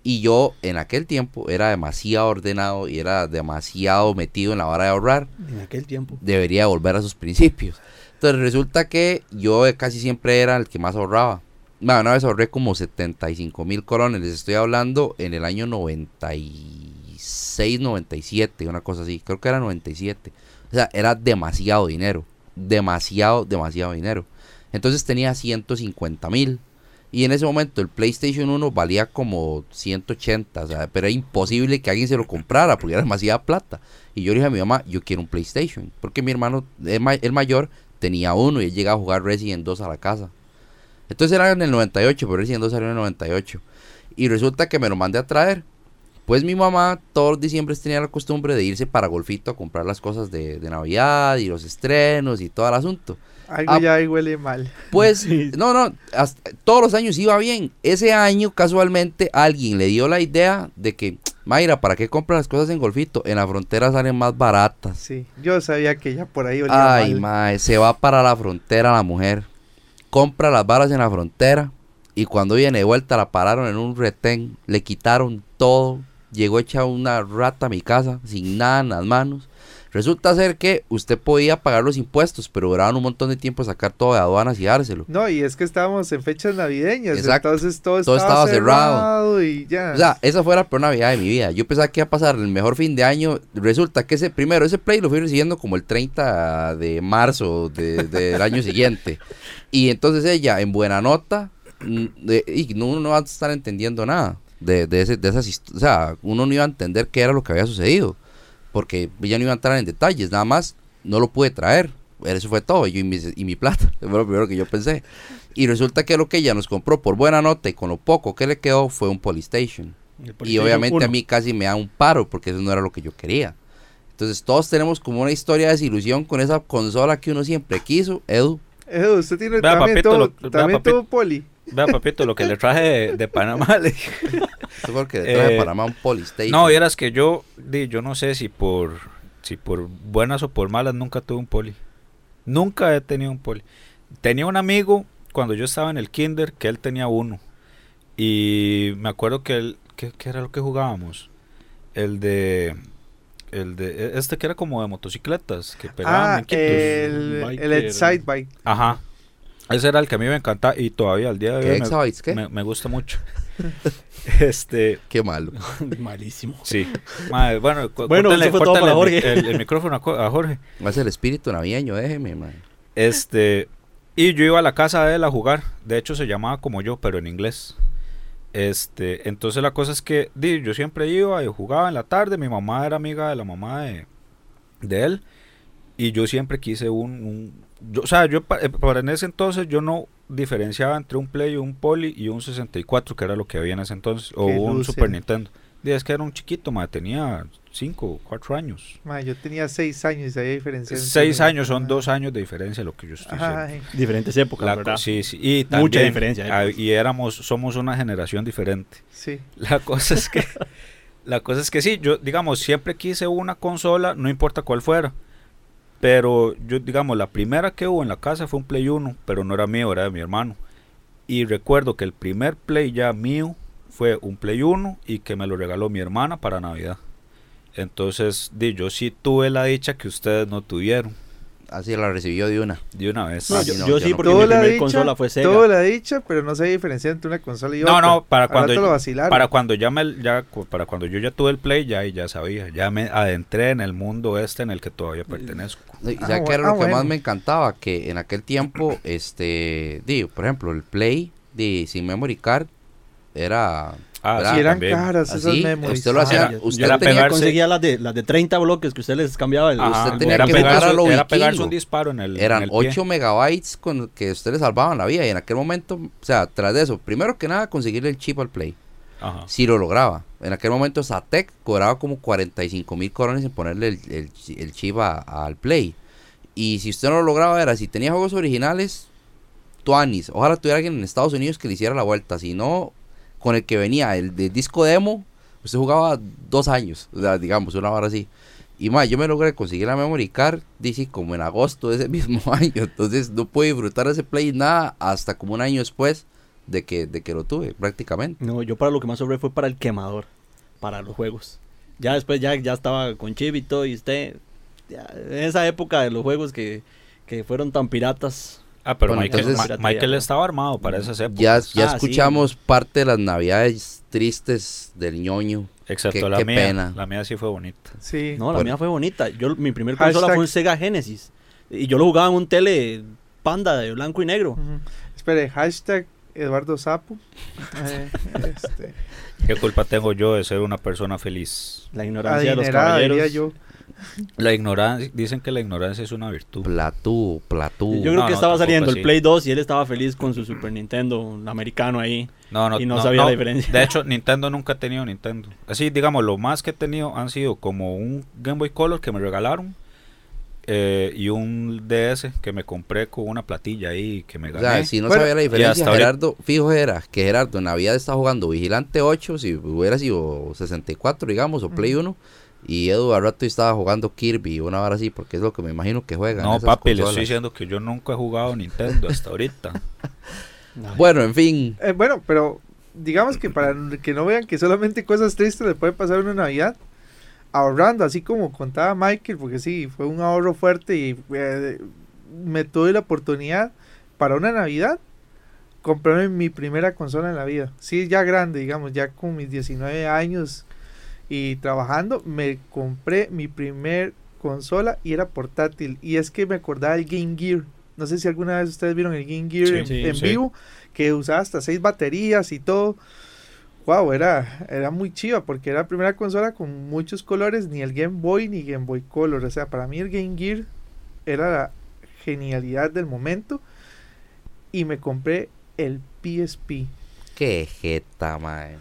[0.01, 4.85] Y yo en aquel tiempo era demasiado ordenado y era demasiado metido en la vara
[4.85, 5.27] de ahorrar.
[5.49, 6.17] en aquel tiempo.
[6.21, 7.75] Debería volver a sus principios.
[8.13, 11.41] Entonces resulta que yo casi siempre era el que más ahorraba.
[11.81, 14.19] Ma, una vez ahorré como 75 mil colones.
[14.21, 19.21] Les estoy hablando en el año 96, 97, una cosa así.
[19.23, 20.33] Creo que era 97.
[20.69, 22.25] O sea, era demasiado dinero.
[22.55, 24.25] Demasiado, demasiado dinero.
[24.73, 26.59] Entonces tenía 150 mil.
[27.11, 30.63] Y en ese momento el PlayStation 1 valía como 180.
[30.63, 33.81] O sea, pero era imposible que alguien se lo comprara porque era demasiada plata.
[34.13, 35.91] Y yo le dije a mi mamá, yo quiero un PlayStation.
[36.01, 39.65] Porque mi hermano, el, ma- el mayor, tenía uno y él llegaba a jugar Resident
[39.65, 40.29] 2 a la casa.
[41.09, 43.59] Entonces era en el 98, pero Resident 2 salió en el 98.
[44.15, 45.63] Y resulta que me lo mandé a traer.
[46.27, 49.83] Pues mi mamá todos los diciembre tenía la costumbre de irse para Golfito a comprar
[49.87, 53.17] las cosas de, de Navidad y los estrenos y todo el asunto.
[53.49, 54.71] Algo ah, ya ahí huele mal.
[54.91, 55.51] Pues, Sí.
[55.57, 57.71] no, no, hasta- todos los años iba bien.
[57.83, 62.47] Ese año, casualmente, alguien le dio la idea de que, Mayra, ¿para qué compras las
[62.47, 63.23] cosas en Golfito?
[63.25, 64.97] En la frontera salen más baratas.
[64.99, 67.21] Sí, yo sabía que ya por ahí olía Ay, mal.
[67.21, 69.43] mae, se va para la frontera la mujer.
[70.11, 71.71] Compra las balas en la frontera.
[72.15, 74.57] Y cuando viene de vuelta la pararon en un retén.
[74.67, 75.99] Le quitaron todo.
[76.31, 78.19] Llegó hecha una rata a mi casa.
[78.25, 79.48] Sin nada en las manos.
[79.91, 82.47] Resulta ser que usted podía pagar los impuestos.
[82.49, 85.05] Pero duraban un montón de tiempo sacar todo de aduanas y dárselo.
[85.07, 87.49] No, y es que estábamos en fechas navideñas, Exacto.
[87.49, 88.95] entonces todo, Todo estaba, estaba cerrado.
[88.97, 89.91] cerrado y ya.
[89.95, 91.51] O sea, esa fue la peor Navidad de mi vida.
[91.51, 93.39] Yo pensaba que iba a pasar el mejor fin de año.
[93.55, 98.03] Resulta que ese primero, ese play lo fui recibiendo como el 30 de marzo de-
[98.03, 99.17] del año siguiente.
[99.71, 101.49] Y entonces ella, en buena nota,
[101.81, 105.61] de- y no, uno no va a estar entendiendo nada de, de, ese- de esas
[105.73, 108.15] O sea, uno no iba a entender qué era lo que había sucedido.
[108.71, 111.91] Porque ella no iba a entrar en detalles, nada más no lo pude traer.
[112.23, 113.85] Eso fue todo, yo y mi, y mi plata.
[113.99, 115.03] Eso fue lo primero que yo pensé.
[115.55, 118.35] Y resulta que lo que ella nos compró por buena nota y con lo poco
[118.35, 119.95] que le quedó fue un Polystation.
[120.43, 121.11] Y obviamente a 1.
[121.11, 123.55] mí casi me da un paro porque eso no era lo que yo quería.
[124.11, 128.21] Entonces todos tenemos como una historia de desilusión con esa consola que uno siempre quiso.
[128.27, 131.43] Edu, Edu, usted tiene Vea, también, papito, tuvo, lo- vea, también tuvo poli.
[131.71, 133.77] Vea, papito, lo que le traje de, de Panamá.
[133.81, 134.11] le dije.
[134.91, 136.51] Porque le traje Eh, Panamá un Polystation.
[136.51, 138.99] No, vieras que yo, di, yo no sé si por,
[139.41, 141.75] si por buenas o por malas nunca tuve un poli.
[142.45, 143.63] Nunca he tenido un poli.
[144.21, 147.39] Tenía un amigo cuando yo estaba en el kinder que él tenía uno.
[148.17, 151.29] Y me acuerdo que él, ¿qué, qué era lo que jugábamos?
[151.93, 152.75] El de,
[153.51, 158.49] el de, este que era como de motocicletas, que pegaban Ah, el, el Excite Bike.
[158.63, 158.99] Ajá.
[159.69, 161.79] Ese era el que a mí me encantaba y todavía al día de ¿Qué hoy
[161.79, 162.21] me- exabytes?
[162.21, 162.33] ¿Qué?
[162.35, 163.19] me, me gusta mucho.
[164.39, 165.51] este, Qué malo.
[165.99, 166.55] Malísimo.
[166.63, 166.87] sí.
[167.31, 169.33] Madre, bueno, cu- Bueno, eso fue todo córtenle para el mi- Jorge.
[169.39, 170.59] El, el micrófono a, Co- a Jorge.
[170.83, 172.53] Va a ser el espíritu navideño, déjeme, man.
[172.95, 173.67] Este,
[174.15, 175.63] y yo iba a la casa de él a jugar.
[175.85, 177.75] De hecho, se llamaba como yo, pero en inglés.
[178.53, 182.37] Este, entonces la cosa es que di, yo siempre iba y jugaba en la tarde.
[182.37, 184.05] Mi mamá era amiga de la mamá de,
[184.81, 185.21] de él.
[185.97, 189.25] Y yo siempre quise un, un- yo, o sea, yo pa- eh, para en ese
[189.25, 193.45] entonces yo no diferenciaba entre un Play, un Poly y un 64, que era lo
[193.45, 194.91] que había en ese entonces, o Qué un luce.
[194.91, 195.49] Super Nintendo.
[195.83, 198.99] Y es que era un chiquito, ma, tenía 5, 4 años.
[199.05, 200.93] Ma, yo tenía 6 años y había diferencia.
[200.95, 201.45] entre 6 mí.
[201.45, 201.87] años, son Ajá.
[201.87, 203.85] 2 años de diferencia lo que yo estoy diciendo.
[203.93, 204.97] Diferentes épocas, La ¿verdad?
[204.97, 205.39] sí, sí.
[205.41, 206.51] Y Mucha también, diferencia, ¿eh?
[206.51, 208.97] ah, y éramos, somos una generación diferente.
[209.09, 209.39] sí.
[209.55, 210.43] La cosa es que,
[211.23, 215.13] la cosa es que sí, yo, digamos, siempre quise una consola, no importa cuál fuera.
[215.99, 219.43] Pero yo, digamos, la primera que hubo en la casa fue un Play 1, pero
[219.43, 220.55] no era mío, era de mi hermano.
[221.27, 223.55] Y recuerdo que el primer Play ya mío
[223.89, 226.97] fue un Play 1 y que me lo regaló mi hermana para Navidad.
[227.75, 231.13] Entonces, yo sí tuve la dicha que ustedes no tuvieron,
[231.71, 232.79] Así la recibió de una.
[232.93, 233.49] de una vez.
[233.51, 234.17] No, Ah, yo, sí, no, yo yo sí, no.
[234.17, 235.49] porque Toda mi la dicha, consola fue Sega.
[235.51, 238.01] Toda la dicha, pero no se diferencia entre una consola y No, otra.
[238.01, 239.29] no, para Al cuando yo- lo vacilaron.
[239.29, 242.69] Para cuando ya me, ya, para cuando yo ya tuve el play, ya, ya sabía,
[242.69, 245.81] ya me adentré en el mundo este en el que todavía pertenezco.
[246.03, 247.73] ¿Y Ah, ¿Sabes qué era ah, lo que más me encantaba?
[247.75, 252.67] Que en aquel tiempo, este, di, por ejemplo, el Play de sin memory card
[253.35, 254.51] era Ah.
[254.53, 254.93] Si eran también.
[254.95, 255.63] caras esas así.
[255.63, 255.99] memories.
[255.99, 259.01] Usted lo hacía, usted era tenía pegarse- conseguía las de, las de 30 bloques que
[259.01, 259.71] usted les cambiaba.
[259.71, 262.37] el- Ajá, usted tenía era que pegarse, a lo era pegarse un disparo en el,
[262.37, 262.69] en eran pie.
[262.71, 266.47] 8 megabytes con que usted le salvaban la vida y en aquel momento, o sea,
[266.47, 268.75] tras de eso, primero que nada conseguirle el chip al Play,
[269.21, 269.43] Ajá.
[269.47, 270.23] si lo lograba.
[270.41, 275.19] En aquel momento Satec cobraba como 45 mil coronas en ponerle el, el chip a-
[275.45, 275.95] al Play.
[276.55, 279.07] Y si usted no lo lograba, era si tenía juegos originales,
[279.83, 280.29] Tuanis.
[280.33, 282.37] Ojalá tuviera alguien en Estados Unidos que le hiciera la vuelta.
[282.37, 282.91] Si no,
[283.39, 285.25] con el que venía el del disco demo,
[285.63, 288.27] usted jugaba dos años, digamos, una hora así.
[288.77, 292.09] Y más, yo me logré conseguir la memory card, dice, como en agosto de ese
[292.09, 292.71] mismo año.
[292.75, 296.25] Entonces no pude disfrutar ese play nada hasta como un año después
[296.65, 298.43] de que, de que lo tuve, prácticamente.
[298.43, 300.25] No, yo para lo que más sobré fue para el quemador,
[300.79, 301.59] para los juegos.
[301.97, 304.37] Ya después ya, ya estaba con chip y todo y usted,
[304.89, 306.81] en esa época de los juegos que,
[307.25, 308.61] que fueron tan piratas.
[308.91, 311.39] Ah, pero Bueno, Michael, entonces- Ma- Michael estaba armado para esas épocas.
[311.41, 315.67] Ya, ya Ah, escuchamos parte de las navidades tristes del ñoño.
[315.87, 316.55] excepto qué- la qué mía.
[316.55, 316.93] pena.
[316.95, 317.91] La mía sí fue bonita.
[317.99, 318.35] Sí.
[318.37, 318.63] No, la Bueno.
[318.65, 319.29] mía fue bonita.
[319.29, 321.31] Yo, mi primer Hashtag- consola fue un Sega Genesis.
[321.71, 323.03] Y yo lo jugaba en un tele
[323.43, 324.51] panda de blanco y negro.
[324.51, 324.79] Ujú.
[325.15, 327.17] Espere, hashtag Eduardo Sapo.
[327.85, 328.09] Eh,
[328.55, 328.93] este,
[329.47, 331.89] ¿Qué culpa tengo yo de ser una persona feliz?
[331.93, 333.17] La ignorancia de los adinerada, caballeros.
[333.17, 333.51] diría yo.
[334.37, 336.63] La ignorancia, dicen que la ignorancia es una virtud.
[336.63, 337.95] Platú, platú.
[337.95, 338.99] Yo creo No, que no, estaba saliendo así.
[338.99, 342.29] el Play 2 y él estaba feliz con su Super Nintendo un americano ahí.
[342.51, 343.71] No, no, Y no sabía la diferencia.
[343.71, 345.49] De hecho, Nintendo nunca ha tenido Nintendo.
[345.67, 349.11] Así, digamos, lo más que he tenido han sido como un Game Boy Color que
[349.11, 349.75] me regalaron
[350.71, 354.67] eh, y un DS que me compré con una platilla ahí que me O gané.
[354.67, 357.95] sea, si no Bueno, sabía la y diferencia, Gerardo, fijo era que Gerardo en Navidad
[357.95, 362.15] está jugando Vigilante 8, si hubiera sido 64, digamos, o Play 1,
[362.65, 365.71] y Edu al rato estaba jugando Kirby, una hora así, porque es lo que me
[365.71, 366.43] imagino que juegan.
[366.43, 367.09] no, esas papi, le consolas.
[367.11, 369.73] estoy diciendo que yo nunca he jugado Nintendo hasta ahorita.
[370.95, 372.61] Bueno, en fin, Eh, bueno, pero
[372.93, 376.77] digamos que para que no vean que solamente cosas tristes le puede pasar una Navidad,
[377.51, 381.79] ahorrando, así como contaba Michael, porque sí, fue un ahorro fuerte y eh,
[382.45, 383.71] me tuve la oportunidad
[384.17, 384.99] para una Navidad
[385.81, 387.73] comprarme mi primera consola en la vida.
[387.79, 390.65] Sí, ya grande, digamos, ya con mis 19 años
[391.29, 395.97] y trabajando, me compré mi primer consola y era portátil.
[396.01, 397.65] Y es que me acordaba del Game Gear.
[397.97, 400.27] No sé si alguna vez ustedes vieron el Game Gear Sí, en, sí, en sí.
[400.29, 400.53] vivo,
[400.93, 402.97] que usaba hasta seis baterías y todo.
[403.85, 407.93] Wow, era, era muy chiva porque era la primera consola con muchos colores, ni el
[407.93, 409.43] Game Boy ni Game Boy Color.
[409.45, 410.65] O sea, para mí el Game Gear
[411.25, 411.71] era la
[412.23, 413.61] genialidad del momento.
[414.71, 416.87] Y me compré el PSP.
[417.35, 418.77] qué jeta, mae.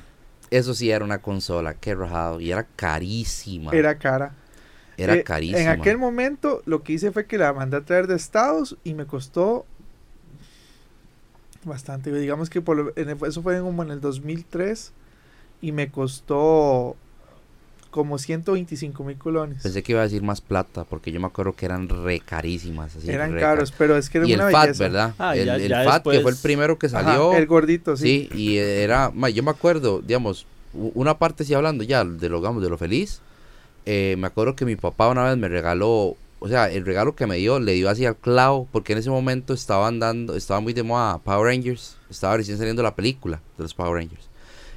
[0.50, 3.72] Eso sí era una consola, qué rajado, y era carísima.
[3.72, 4.34] Era cara.
[4.96, 5.60] Era Eh, carísima.
[5.60, 8.94] En aquel momento lo que hice fue que la mandé a traer de Estados y
[8.94, 9.66] me costó
[11.64, 12.12] Bastante.
[12.12, 14.92] Digamos que por en eso fue como en el 2003
[15.60, 16.96] y me costó
[17.90, 19.62] como 125 mil colones.
[19.62, 22.94] Pensé que iba a decir más plata, porque yo me acuerdo que eran re carísimas.
[22.96, 24.84] así, Eran re caros, pero es que era Y el una FAT, belleza.
[24.84, 25.14] ¿verdad?
[25.18, 27.32] Ah, el ya- el ya FAT, que fue el primero que Ajá, salió.
[27.34, 28.28] el gordito, sí.
[28.30, 32.38] Sí, y era, ma, yo me acuerdo, digamos, una parte sí hablando ya de lo,
[32.38, 33.20] digamos, de lo feliz.
[33.86, 37.26] eh, me acuerdo que mi papá una vez me regaló, o sea, el regalo que
[37.26, 40.74] me dio le dio así al clavo, porque en ese momento estaban dando, estaba muy
[40.74, 44.28] de moda Power Rangers, estaba recién saliendo la película de los Power Rangers.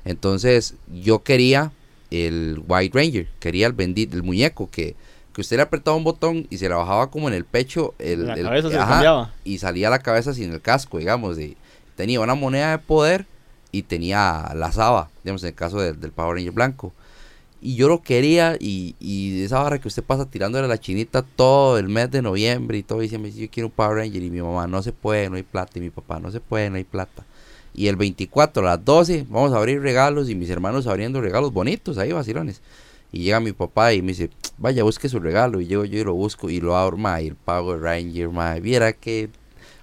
[0.06, 1.71] Entonces, yo quería
[2.12, 4.95] el White Ranger, quería el bendito, el muñeco que,
[5.34, 8.28] que usted le apretaba un botón y se le bajaba como en el pecho, el,
[8.28, 9.34] La el- cabeza se ajá, cambiaba.
[9.45, 11.56] y salía la cabeza sin el casco, digamos, de,
[11.95, 13.26] tenía una moneda de poder
[13.71, 16.91] y tenía la saba, digamos, en el caso del- del Power Ranger blanco.
[17.63, 21.21] Y yo lo quería y, y esa hora que usted pasa tirándole a la chinita
[21.21, 24.41] todo el mes de noviembre y todo diciendo, yo quiero un Power Ranger y mi
[24.41, 26.84] mamá no se puede, no hay plata y mi papá no se puede, no hay
[26.84, 27.24] plata.
[27.74, 31.54] Y el 24 a las 12 vamos a abrir regalos y mis hermanos abriendo regalos
[31.54, 32.62] bonitos ahí, vacilones.
[33.12, 35.62] Y llega mi papá y me dice, vaya, busque su regalo.
[35.62, 38.56] Y llego yo y lo busco y lo abro, ma, y el Power Ranger, ma,
[38.56, 39.30] viera que...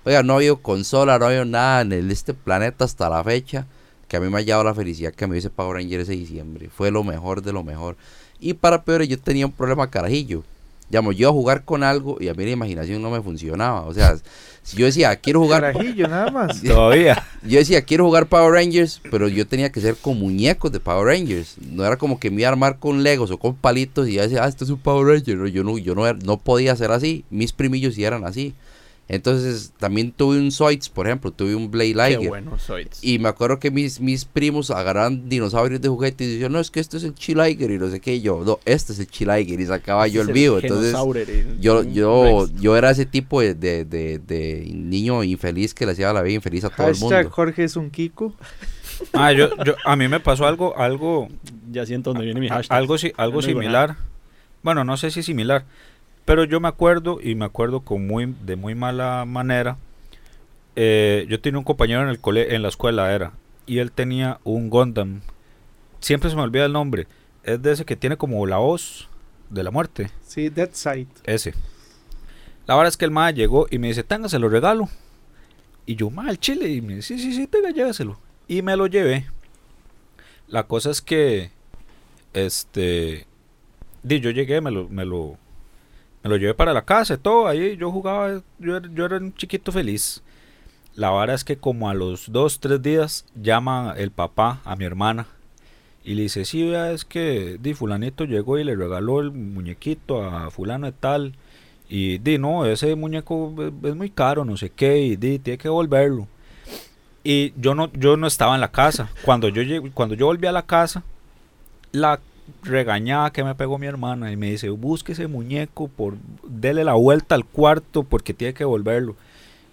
[0.05, 3.67] Oiga, no había consola, no había nada en el- este planeta hasta la fecha
[4.07, 6.71] que a mí me ha llevado la felicidad que me hice Power Ranger ese diciembre.
[6.75, 7.97] Fue lo mejor de lo mejor.
[8.41, 10.45] Y para peor, yo tenía un problema carajillo.
[10.91, 13.83] Digamos, yo iba a jugar con algo y a mí la imaginación no me funcionaba.
[13.83, 14.17] O sea,
[14.63, 15.61] si yo decía, quiero jugar...
[15.73, 16.63] Carajillo, nada más.
[16.67, 17.23] Todavía.
[17.43, 21.07] Yo decía, quiero jugar Power Rangers, pero yo tenía que ser con muñecos de Power
[21.07, 21.57] Rangers.
[21.71, 24.23] No era como que me iba a armar con Legos o con palitos y ya
[24.23, 25.37] decía, ah, esto es un Power Ranger.
[25.37, 27.25] No, Yo no, yo no, era- no podía ser así.
[27.31, 28.55] Mis primillos sí eran así.
[29.11, 32.29] Entonces, también tuve un Zoids, por ejemplo, tuve un Blade Qué Liger.
[32.29, 32.87] bueno soy.
[33.01, 36.71] Y me acuerdo que mis, mis primos agarraban dinosaurios de juguete y decían, no, es
[36.71, 38.17] que este es el Chiliger y no sé qué.
[38.17, 40.59] Y yo, no, este es el Chiliger y sacaba yo el vivo.
[40.59, 40.95] Entonces,
[41.59, 46.13] yo, yo, yo era ese tipo de, de, de, de niño infeliz que le hacía
[46.13, 47.31] la vida infeliz a todo el Hashtag mundo.
[47.31, 48.35] Jorge es un Kiko.
[49.15, 51.29] Ah, yo, yo, a mí me pasó algo, algo,
[51.71, 52.77] Ya siento dónde viene mi hashtag.
[52.77, 53.97] algo, si- algo No similar.
[54.63, 55.65] Bueno, no sé si similar,
[56.29, 59.79] pero yo me acuerdo y me acuerdo con muy, de muy mala manera.
[60.77, 63.33] eh, yo tenía un compañero en el cole, en la escuela era,
[63.65, 65.23] y él tenía un Gundam.
[66.01, 67.07] Siempre se me olvida el nombre.
[67.45, 69.09] Es de ese que tiene como la voz
[69.49, 70.11] de la muerte.
[70.23, 71.07] Sí, Dead Side.
[71.25, 71.55] Ese.
[72.67, 74.91] La verdad es que el ma llegó y me dice, tenga, se lo regalo.
[75.87, 76.69] Y yo, ma, el chile.
[76.69, 78.19] Y me dice, sí, sí, sí, tenga, lléveselo.
[78.47, 79.31] Y me lo llevé.
[80.47, 81.53] La cosa es que,
[82.35, 83.27] este,
[84.03, 85.39] di, yo llegué, me lo, me lo,
[86.29, 87.49] lo llevé para la casa y todo.
[87.49, 90.23] Ahí yo jugaba, yo, era- yo era un chiquito feliz.
[90.95, 94.85] La vara es que como a los dos, tres días llama el papá a mi
[94.85, 95.27] hermana
[96.05, 100.23] y le dice, sí, vea, es que di, fulanito llegó y le regaló el muñequito
[100.25, 101.35] a fulano de tal.
[101.89, 105.69] Y di, no, ese muñeco es, muy caro, no sé qué, y di, tiene que
[105.69, 106.27] devolverlo.
[107.25, 109.11] Y yo no, yo no estaba en la casa.
[109.25, 109.63] Cuando yo,
[109.93, 111.05] cuando yo volví a la casa,
[111.93, 112.21] la
[113.33, 116.15] que me pegó mi hermana y me dice, busque ese muñeco, por,
[116.47, 119.17] dele la vuelta al cuarto porque tiene que devolverlo.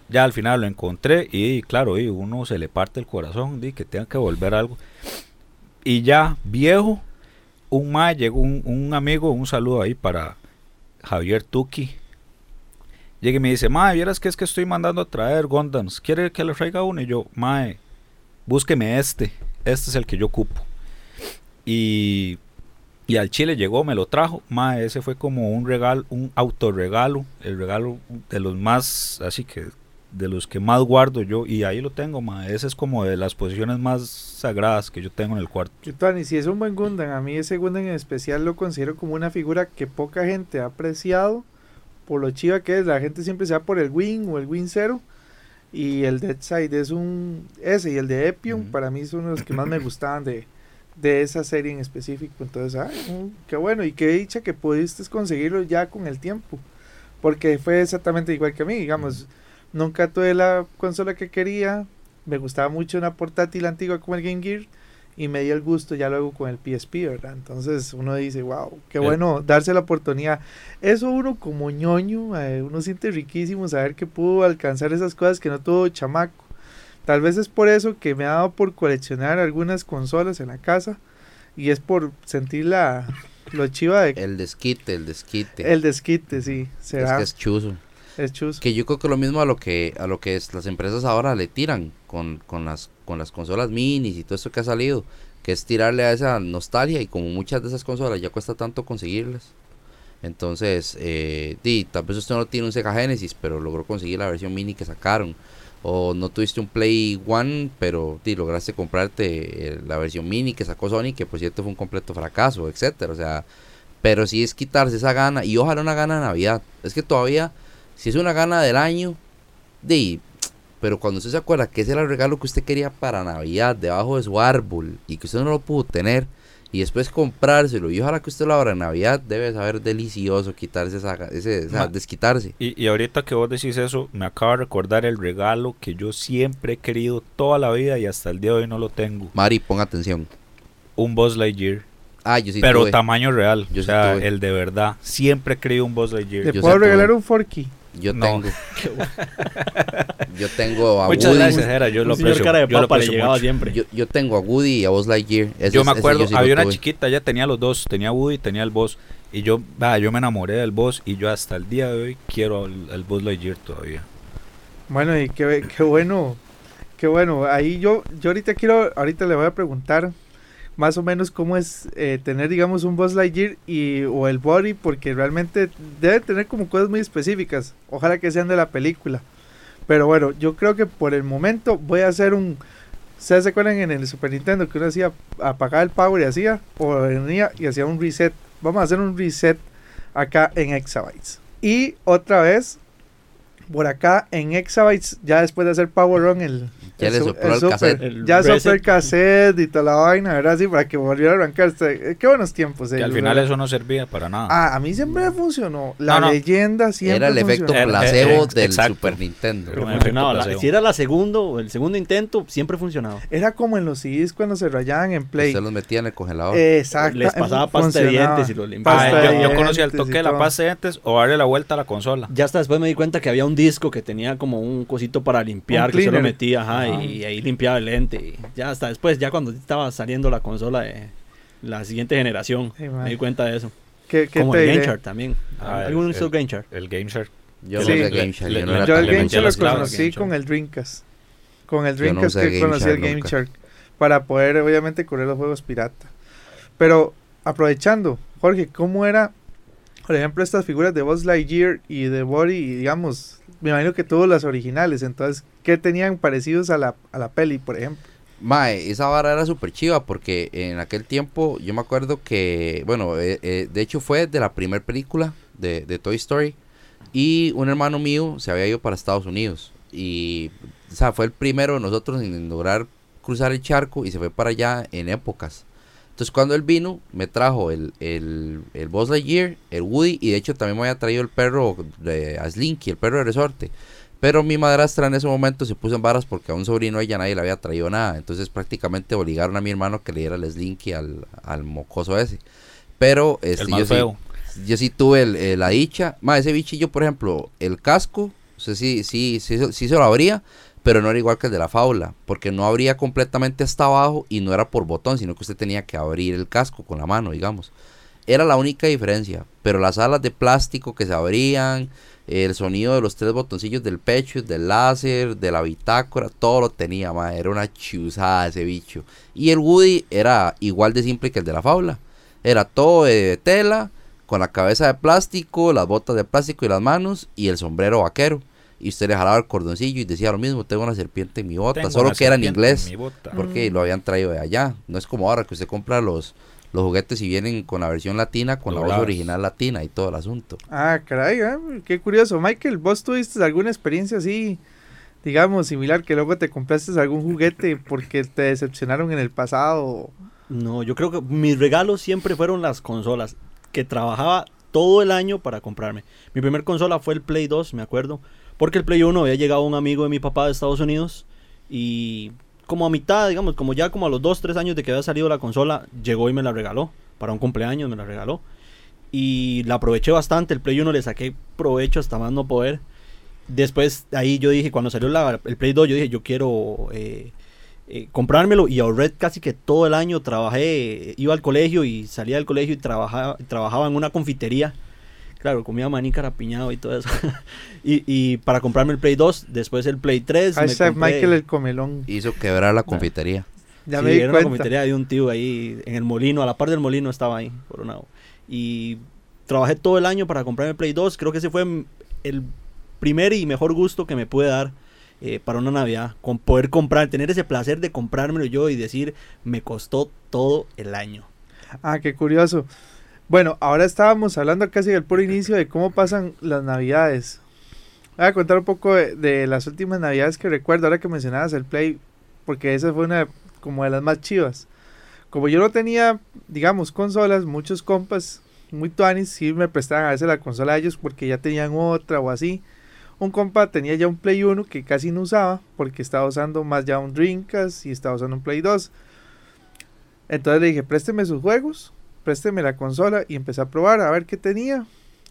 [0.08, 3.72] Ya al final lo encontré y claro, y uno se le parte el corazón, di,
[3.72, 4.78] que tenga que volver algo.
[5.84, 7.00] Y ya viejo,
[7.70, 10.36] un ma llegó un, un amigo, un saludo ahí para
[11.02, 11.90] Javier Tuki.
[13.20, 16.00] Llega y me dice, mae, vieras que es que estoy mandando a traer Gundams.
[16.00, 17.00] ¿Quiere que le traiga uno?
[17.00, 17.78] Y yo, mae,
[18.44, 19.32] búsqueme este.
[19.64, 20.60] Este es el que yo ocupo.
[21.64, 22.38] Y,
[23.06, 24.42] y al Chile llegó, me lo trajo.
[24.48, 27.24] Mae, ese fue como un regalo, un autorregalo.
[27.42, 27.98] El regalo
[28.30, 29.66] de los más, así que,
[30.12, 31.46] de los que más guardo yo.
[31.46, 32.54] Y ahí lo tengo, mae.
[32.54, 35.72] Ese es como de las posiciones más sagradas que yo tengo en el cuarto.
[35.98, 39.14] Tani, si es un buen Gundam, a mí ese Gundam en especial lo considero como
[39.14, 41.44] una figura que poca gente ha apreciado
[42.06, 42.86] por lo chiva que es.
[42.86, 45.00] La gente siempre se va por el Wing o el Wing Zero.
[45.72, 47.46] Y el Dead Side es un.
[47.60, 48.70] Ese y el de Epion, Ujú.
[48.70, 50.46] para mí son los que más me gustaban de,
[50.96, 52.34] de esa serie en específico.
[52.40, 53.84] Entonces, ay, qué bueno.
[53.84, 56.58] Y qué dicha que pudiste conseguirlo ya con el tiempo.
[57.20, 58.74] Porque fue exactamente igual que a mí.
[58.74, 59.26] Digamos,
[59.72, 61.86] nunca tuve la consola que quería.
[62.24, 64.66] Me gustaba mucho una portátil antigua como el Game Gear
[65.16, 67.32] y me dio el gusto ya luego con el PSP, ¿verdad?
[67.32, 70.40] Entonces uno dice, wow, qué bueno darse la oportunidad.
[70.82, 75.48] Eso uno como ñoño, eh, uno siente riquísimo saber que pudo alcanzar esas cosas que
[75.48, 76.45] no tuvo chamaco.
[77.06, 80.58] Tal vez es por eso que me ha dado por coleccionar algunas consolas en la
[80.58, 80.98] casa
[81.56, 83.06] y es por sentir la,
[83.52, 85.72] lo chiva de El desquite, el desquite.
[85.72, 87.76] el desquite, sí, es que es, es chuzo.
[88.32, 88.60] chus.
[88.60, 91.04] Que yo creo que lo mismo a lo que a lo que es, las empresas
[91.04, 94.64] ahora le tiran con, con las con las consolas minis y todo eso que ha
[94.64, 95.04] salido,
[95.42, 98.84] que es tirarle a esa nostalgia y como muchas de esas consolas ya cuesta tanto
[98.84, 99.52] conseguirlas.
[100.22, 104.28] Entonces, eh, di, tal vez usted no tiene un Sega Genesis, pero logró conseguir la
[104.28, 105.36] versión mini que sacaron.
[105.88, 110.88] O no tuviste un Play One, pero lograste comprarte eh, la versión mini que sacó
[110.88, 113.12] Sony, que por cierto fue un completo fracaso, etcétera.
[113.12, 113.44] O sea,
[114.02, 116.60] pero sí es quitarse esa gana y ojalá una gana de Navidad.
[116.82, 117.52] Es que todavía,
[117.94, 119.14] si es una gana del año,
[119.80, 120.18] di,
[120.80, 123.76] pero cuando usted se acuerda que ese era el regalo que usted quería para Navidad,
[123.76, 126.26] debajo de su árbol, y que usted no lo pudo tener,
[126.76, 130.96] y después comprárselo, y ojalá que usted lo abra en Navidad, debe saber delicioso quitarse
[130.98, 132.54] esa, ese, o sea, Ma- desquitarse.
[132.58, 136.12] Y, y ahorita que vos decís eso, me acaba de recordar el regalo que yo
[136.12, 139.30] siempre he querido toda la vida y hasta el día de hoy no lo tengo.
[139.34, 140.26] Mari, ponga atención.
[140.94, 141.82] Un Buzz Lightyear.
[142.24, 142.90] Ah, yo sí pero tuve.
[142.90, 143.68] tamaño real.
[143.72, 144.96] Yo o sea, el de verdad.
[145.00, 146.52] Siempre he querido un Buzz Lightyear.
[146.52, 146.86] Yo puedo tuve.
[146.86, 147.68] regalar un Forky.
[148.00, 148.26] Yo No.
[148.42, 148.42] tengo.
[150.38, 151.38] yo tengo a Muchas Woody.
[151.38, 152.44] gracias, Jera, Yo lo aprecio.
[152.44, 153.40] cara de yo lo papa le aprecio llegaba mucho.
[153.40, 153.72] siempre.
[153.72, 155.48] Yo, yo tengo a Woody y a Buzz Lightyear.
[155.58, 156.72] Ese Yo me acuerdo, había una tuve.
[156.74, 158.98] chiquita, ella tenía los dos, tenía Woody y tenía el Buzz.
[159.32, 162.16] Y yo, va, yo me enamoré del Buzz y yo hasta el día de hoy
[162.32, 164.02] quiero el, el Buzz Lightyear todavía.
[164.88, 166.36] Bueno, y qué, qué bueno,
[166.96, 167.44] qué bueno.
[167.44, 170.12] Ahí yo, yo ahorita quiero, ahorita le voy a preguntar
[170.76, 174.74] más o menos cómo es eh, tener, digamos, un Buzz Lightyear y, o el Body,
[174.74, 177.74] porque realmente debe tener como cosas muy específicas.
[177.88, 179.22] Ojalá que sean de la película.
[179.86, 182.58] Pero bueno, yo creo que por el momento voy a hacer un...
[183.18, 185.12] ¿Ustedes se acuerdan en el Super Nintendo que uno hacía
[185.42, 186.60] apagar el power y hacía?
[186.76, 188.34] O venía y hacía un reset.
[188.60, 189.58] Vamos a hacer un reset
[190.12, 191.40] acá en Exabytes.
[191.62, 192.78] Y otra vez,
[193.72, 197.60] por acá en Exabytes, ya después de hacer Power On, el, Ya le sopló el
[197.60, 198.02] Super, cassette.
[198.02, 198.54] El ya reset.
[198.58, 200.54] sopló el cassette y toda la vaina, ¿verdad?
[200.54, 201.72] Así para que volviera a arrancar.
[201.80, 202.90] Eh, Qué buenos tiempos.
[202.90, 203.44] Que al final ¿verdad?
[203.44, 204.48] eso no servía para nada.
[204.50, 205.94] Ah, a mí siempre funcionó.
[205.98, 206.32] La No, no.
[206.32, 207.82] leyenda siempre Era el efecto funcionó.
[207.82, 208.94] Eh, placebo eh, del exacto.
[208.94, 209.72] Super Nintendo.
[209.72, 210.32] Funcionaba.
[210.32, 213.20] efecto La- si era la segundo, el segundo intento, siempre funcionaba.
[213.30, 215.48] Era como en los CDs cuando se rayaban en Play.
[215.50, 216.56] Usted los metía en el congelador.
[216.56, 217.18] Exacto.
[217.18, 219.02] Les pasaba pasta de dientes y lo limpiaba.
[219.02, 221.74] Ah, yo, yo conocía el toque de la pasta de dientes o darle la vuelta
[221.74, 222.28] a la consola.
[222.32, 225.22] Ya hasta después me di cuenta que había un disco que tenía como un cosito
[225.22, 227.04] para limpiar, Un que se lo metía, ajá, Ajá.
[227.04, 228.16] y ahí limpiaba el lente.
[228.16, 231.08] Y ya hasta después, ya cuando estaba saliendo la consola de
[231.62, 233.70] la siguiente generación, Sí, me di cuenta de eso.
[234.08, 234.70] ¿Qué, qué Como te el?
[234.74, 235.34] Game Chart también.
[235.60, 236.66] Ah, ¿Algún hizo el- Game Chart?
[236.72, 237.30] El Game Shark.
[237.62, 237.88] Yo Sí.
[237.88, 239.70] no sé Game Shark, le- yo no le- era Yo tan el Game Shark lo
[239.72, 240.40] conocí con Shark.
[240.40, 241.04] el Dreamcast.
[241.66, 243.22] Con el no Dreamcast que Game conocí el Shark Game.
[243.28, 243.48] Shark.
[243.98, 246.06] Para poder, obviamente, correr los juegos pirata.
[246.78, 249.32] Pero, aprovechando, Jorge, ¿cómo era,
[250.06, 254.04] por ejemplo, estas figuras de Buzz Lightyear y de Body, y digamos, me imagino que
[254.04, 258.02] todas las originales, entonces, ¿qué tenían parecidos a la, a la peli, por ejemplo?
[258.40, 263.18] Mae, esa vara era súper chiva porque en aquel tiempo yo me acuerdo que, bueno,
[263.18, 266.54] eh, eh, de hecho fue de la primera película de, de Toy Story
[267.14, 270.50] y un hermano mío se había ido para Estados Unidos y,
[270.92, 272.86] o sea, fue el primero de nosotros en lograr
[273.22, 275.65] cruzar el charco y se fue para allá en épocas.
[276.16, 280.38] Entonces cuando él vino me trajo el, el, el Buzz Lightyear, el Woody y de
[280.38, 283.70] hecho también me había traído el perro de a Slinky, el perro de resorte.
[284.18, 287.18] Pero mi madrastra en ese momento se puso en varas porque a un sobrino ella
[287.18, 288.16] nadie le había traído nada.
[288.16, 292.38] Entonces prácticamente obligaron a mi hermano que le diera el Slinky al, al mocoso ese.
[292.98, 294.16] Pero este, El yo, más sí, feo.
[294.66, 296.16] yo sí tuve el- eh, la dicha.
[296.22, 300.02] Más ese bichillo, por ejemplo, el casco, o sea, sí, sí, sí, sí se lo
[300.02, 300.42] abría,
[300.86, 304.24] pero no era igual que el de la fábula, porque no abría completamente hasta abajo
[304.28, 307.06] y no era por botón, sino que usted tenía que abrir el casco con la
[307.06, 307.72] mano, digamos.
[308.24, 311.90] Era la única diferencia, pero las alas de plástico que se abrían,
[312.28, 316.70] el sonido de los tres botoncillos del pecho, del láser, de la bitácora, todo lo
[316.70, 319.02] tenía, ma, era una chuzada ese bicho.
[319.34, 321.98] Y el Woody era igual de simple que el de la fábula.
[322.44, 323.90] Era todo de tela,
[324.26, 328.02] con la cabeza de plástico, las botas de plástico y las manos, y el sombrero
[328.02, 328.40] vaquero.
[328.78, 331.56] Y usted le jalaba el cordoncillo y decía lo mismo, tengo una serpiente en mi
[331.56, 333.30] bota, Tengo solo que era en inglés, mi bota.
[333.34, 334.74] porque lo habían traído de allá.
[334.86, 336.34] No es como ahora que usted compra los,
[336.72, 340.10] los juguetes y vienen con la versión latina, con la voz original latina y todo
[340.10, 340.58] el asunto.
[340.70, 342.38] Ah, caray, ah, qué curioso.
[342.38, 344.58] Michael, ¿vos tuviste alguna experiencia así,
[345.24, 350.10] digamos, similar, que luego te compraste algún juguete porque te decepcionaron en el pasado?
[350.50, 353.36] No, yo creo que mis regalos siempre fueron las consolas,
[353.72, 356.04] que trabajaba todo el año para comprarme.
[356.34, 358.20] Mi primer consola fue el Play 2, me acuerdo,
[358.58, 361.26] porque el Play 1 había llegado un amigo de mi papá de Estados Unidos
[361.68, 362.32] y
[362.66, 365.02] como a mitad, digamos, como ya como a los 2, 3 años de que había
[365.02, 368.40] salido la consola, llegó y me la regaló, para un cumpleaños me la regaló.
[369.12, 372.80] Y la aproveché bastante, el Play 1 le saqué provecho hasta más no poder.
[373.48, 375.08] Después ahí yo dije, cuando salió
[375.44, 377.30] el Play 2, yo dije, yo quiero eh,
[377.88, 380.20] eh, comprármelo y ahorré casi que todo el año.
[380.22, 384.74] Trabajé, iba al colegio y salía del colegio y trabajaba, trabajaba en una confitería.
[385.38, 387.08] Claro, comía maní carapiñado y todo eso.
[387.84, 390.56] y, y para comprarme el Play 2, después el Play 3.
[390.56, 392.04] me Hashtag compré- Michael el comelón.
[392.06, 393.44] Hizo quebrar la confitería.
[393.84, 394.48] Ya Sí, me di era una cuenta.
[394.48, 397.52] confitería de un tío ahí en el molino, a la par del molino estaba ahí,
[397.68, 398.06] coronado.
[398.48, 398.98] Y
[399.46, 401.16] trabajé todo el año para comprarme el Play 2.
[401.16, 401.84] Creo que ese fue
[402.24, 402.42] el
[402.98, 404.72] primer y mejor gusto que me pude dar.
[405.22, 406.14] eh, para una Navidad.
[406.20, 409.14] Con poder comprar, tener ese placer de comprármelo yo y decir,
[409.44, 411.24] me costó todo el año.
[411.82, 412.66] Ah, qué curioso.
[413.28, 417.40] Bueno, ahora estábamos hablando casi del puro inicio de cómo pasan las navidades.
[418.16, 421.52] Voy a contar un poco de, de las últimas navidades que recuerdo, ahora que mencionabas
[421.52, 421.98] el Play,
[422.44, 423.26] porque esa fue una
[423.60, 424.68] como de las más chivas.
[425.28, 430.26] Como yo no tenía, digamos, consolas, muchos compas muy tuanis sí me prestaban a veces
[430.26, 432.62] la consola a ellos porque ya tenían otra o así.
[433.18, 436.84] Un compa tenía ya un Play 1 que casi no usaba porque estaba usando más
[436.84, 438.90] ya un Dreamcast y estaba usando un Play 2.
[440.28, 441.92] Entonces le dije, présteme sus juegos,
[442.26, 444.84] présteme la consola y empecé a probar a ver qué tenía.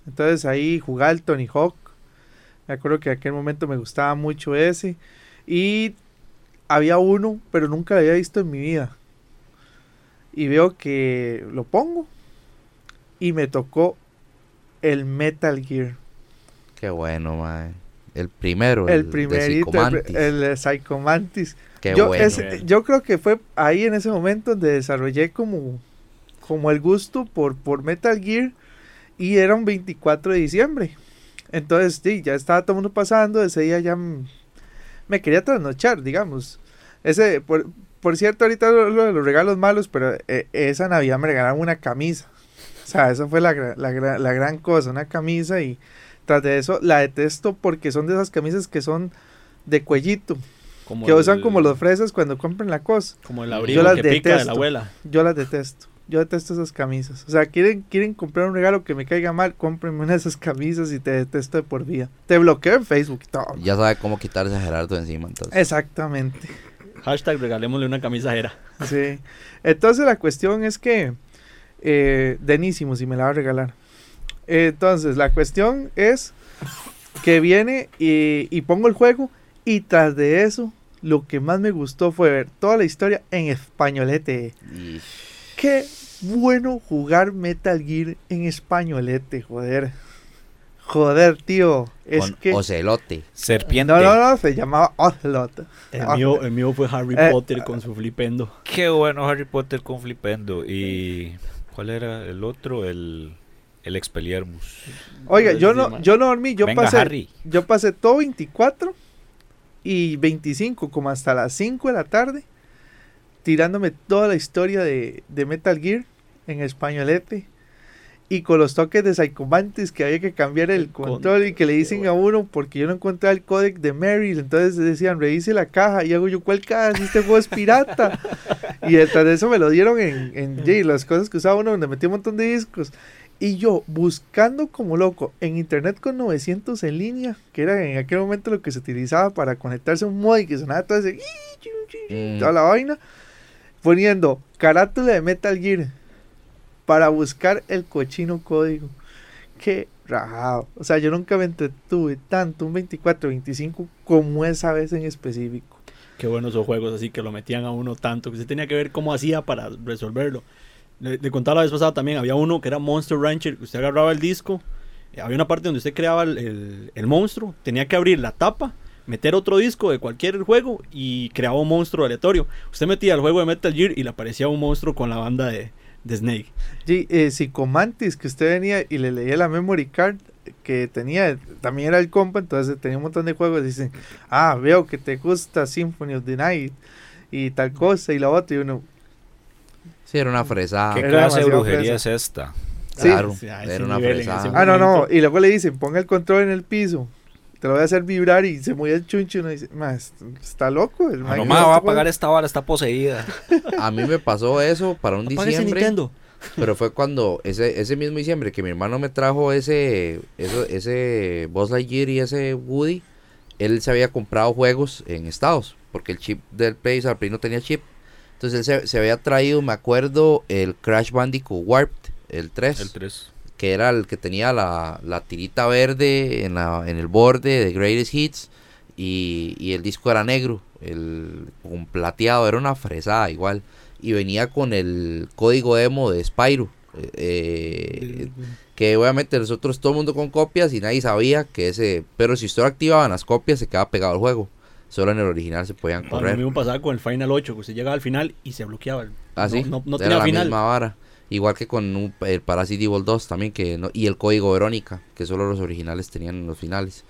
[0.07, 1.75] Entonces ahí jugaba el Tony Hawk.
[2.67, 4.95] Me acuerdo que en aquel momento me gustaba mucho ese.
[5.45, 5.93] Y
[6.69, 8.95] había uno, pero nunca lo había visto en mi vida.
[10.33, 12.07] Y veo que lo pongo.
[13.19, 13.97] Y me tocó
[14.81, 15.95] el Metal Gear.
[16.79, 17.71] Qué bueno, mae.
[18.13, 20.15] El primero, El de primerito, el, Psychomantis.
[20.15, 21.57] el de Psycho Mantis.
[21.81, 22.23] Qué yo, bueno.
[22.23, 25.79] ese- yo creo que fue ahí en ese momento donde desarrollé como,
[26.47, 28.51] como el gusto por, por Metal Gear.
[29.17, 30.95] Y era un 24 de diciembre.
[31.51, 33.41] Entonces, sí, ya estaba todo el mundo pasando.
[33.43, 36.59] Ese día ya me quería trasnochar, digamos.
[37.03, 37.67] Ese, por,
[38.01, 42.27] por cierto, ahorita lo, los regalos malos, pero eh, esa Navidad me regalaron una camisa.
[42.83, 45.77] O sea, eso fue la, la, la gran cosa, una camisa y
[46.25, 49.11] tras de eso la detesto porque son de esas camisas que son
[49.65, 50.37] de cuellito,
[50.85, 53.15] Como que usan como los fresas cuando compran la cosa.
[53.23, 54.91] Como el Yo abrigo las que pica de la abuela.
[55.03, 55.87] Yo las detesto.
[56.07, 57.25] Yo detesto esas camisas.
[57.27, 60.37] O sea, quieren, quieren comprar un regalo que me caiga mal, cómprenme una de esas
[60.37, 62.09] camisas y te detesto de por vida.
[62.27, 63.55] Te bloqueo en Facebook y todo.
[63.59, 65.55] Ya sabe cómo quitarse a Gerardo encima, entonces.
[65.55, 66.47] Exactamente.
[67.03, 68.53] Hashtag regalémosle una camisa era.
[68.87, 69.19] Sí.
[69.63, 71.13] Entonces la cuestión es que.
[71.81, 73.73] Eh, Denísimo, si me la va a regalar.
[74.47, 76.33] Entonces, la cuestión es
[77.23, 79.29] que viene y, y pongo el juego.
[79.65, 83.47] Y tras de eso, lo que más me gustó fue ver toda la historia en
[83.47, 84.53] españolete.
[85.55, 85.85] Qué
[86.21, 89.91] bueno jugar Metal Gear en españolete, joder.
[90.87, 91.85] Joder, tío.
[92.05, 92.53] Es con que.
[92.53, 93.23] Ocelote.
[93.33, 93.91] Serpiente.
[93.91, 95.65] No, no, no, se llamaba Ocelot.
[95.91, 98.53] El, mío, el mío fue Harry Eh, Potter con su flipendo.
[98.63, 100.63] Qué bueno Harry Potter con Flipendo.
[100.63, 101.37] ¿Y
[101.73, 102.85] cuál era el otro?
[102.85, 103.33] El,
[103.83, 104.83] el Expelliarmus.
[105.25, 106.97] Oiga, yo no, yo no dormí, yo Venga, pasé.
[106.97, 107.29] Harry.
[107.45, 108.93] Yo pasé todo 24
[109.83, 112.43] y 25, como hasta las 5 de la tarde,
[113.45, 116.03] tirándome toda la historia de, de Metal Gear
[116.47, 117.45] en españolete
[118.27, 121.53] y con los toques de Psychomantis que había que cambiar el El con- control y
[121.53, 125.19] que le dicen a uno porque yo no encontraba el códec de Meryl, entonces decían
[125.19, 126.97] revise la caja y hago yo, ¿cuál caja?
[126.97, 128.19] Si este juego es pirata.
[128.81, 131.85] y detrás de eso me lo dieron en, en las cosas que usaba uno donde
[131.87, 132.91] metía un montón de discos.
[133.37, 138.17] Y yo buscando como loco en internet con 900 en línea, que era en aquel
[138.19, 141.19] momento lo que se utilizaba para conectarse a un mod y que sonaba todo ese
[142.09, 142.97] Mm, toda la vaina,
[143.85, 145.89] poniendo carátula de Metal Gear
[146.87, 148.89] para buscar el cochino código.
[149.63, 150.67] Qué rajado.
[150.75, 155.79] O sea, yo nunca me entretuve tanto un 24, 25 como esa vez en específico.
[156.17, 158.73] Qué buenos esos juegos, así que lo metían a uno tanto que usted tenía que
[158.73, 160.41] ver cómo hacía para resolverlo.
[160.99, 164.19] Le, contaba la vez pasada también, había uno que era Monster Rancher, usted agarraba el
[164.19, 164.61] disco,
[165.13, 168.73] eh, había una parte donde usted creaba el- el monstruo, tenía que abrir la tapa,
[169.07, 172.47] meter otro disco de cualquier juego y creaba un monstruo aleatorio.
[172.71, 175.47] Usted metía el juego de Metal Gear y le aparecía un monstruo con la banda
[175.47, 175.71] de,
[176.03, 176.47] de Snake.
[176.85, 180.17] Sí, eh, Psicomantis, que usted venía y le leía la memory card
[180.63, 183.63] que tenía, también era el compa, entonces tenía un montón de juegos.
[183.63, 183.91] Dicen,
[184.29, 186.73] ah, veo que te gusta Symphony of the Night
[187.31, 188.55] y tal cosa y la otra.
[188.57, 188.81] Y uno,
[190.05, 190.93] Sí, era una fresada.
[190.93, 192.13] ¿Qué Era clase de brujería fresa.
[192.13, 192.53] es esta?
[192.95, 193.09] Sí.
[193.09, 194.51] Claro, era una fresada.
[194.53, 195.07] ah, no, no.
[195.09, 197.07] Y luego le dicen, ponga el control en el piso,
[197.59, 199.37] te lo voy a hacer vibrar y se mueve el chuncho.
[199.37, 201.09] Y uno dice, "Ma, est- está loco.
[201.11, 202.09] El Ah, no más va a pagar juego".
[202.09, 203.25] esta vara, está poseída.
[203.79, 205.79] A mí me pasó eso para un Apague ese diciembre.
[205.81, 206.11] Nintendo.
[206.57, 211.47] Pero fue cuando, ese, ese mismo diciembre, que mi hermano me trajo ese, eso- ese
[211.51, 213.01] Buzz Lightyear y ese Woody,
[213.57, 217.17] él se había comprado juegos en Estados, porque el chip del Play, o sea, el
[217.17, 217.81] Play no tenía chip.
[218.33, 222.91] Entonces él se, se había traído, me acuerdo, el Crash Bandicoot Warped, el 3, El
[222.91, 223.31] 3.
[223.57, 227.71] Que era el que tenía la, la tirita verde en, la, en el borde de
[227.73, 228.49] Greatest Hits,
[228.97, 233.61] y, y el disco era negro, el con plateado, era una fresada igual.
[234.01, 236.69] Y venía con el código demo de Spyro.
[236.97, 238.29] eh, eh,
[238.75, 242.03] que obviamente nosotros todo el mundo con copias y nadie sabía que ese.
[242.17, 244.49] Pero si usted lo activaba en las copias, se quedaba pegado al juego.
[244.89, 246.37] Solo en el original se podían Ah, Lo correr.
[246.37, 249.07] mismo pasaba con el Final 8, que usted llegaba al final y se bloqueaba.
[249.35, 249.63] Ah, sí.
[249.63, 250.45] No, no, tenía la final.
[250.47, 250.95] misma vara.
[251.29, 253.51] Igual que con un- el Parasite Evil 2 también.
[253.51, 257.03] que no- Y el código Verónica, que solo los originales tenían en los finales.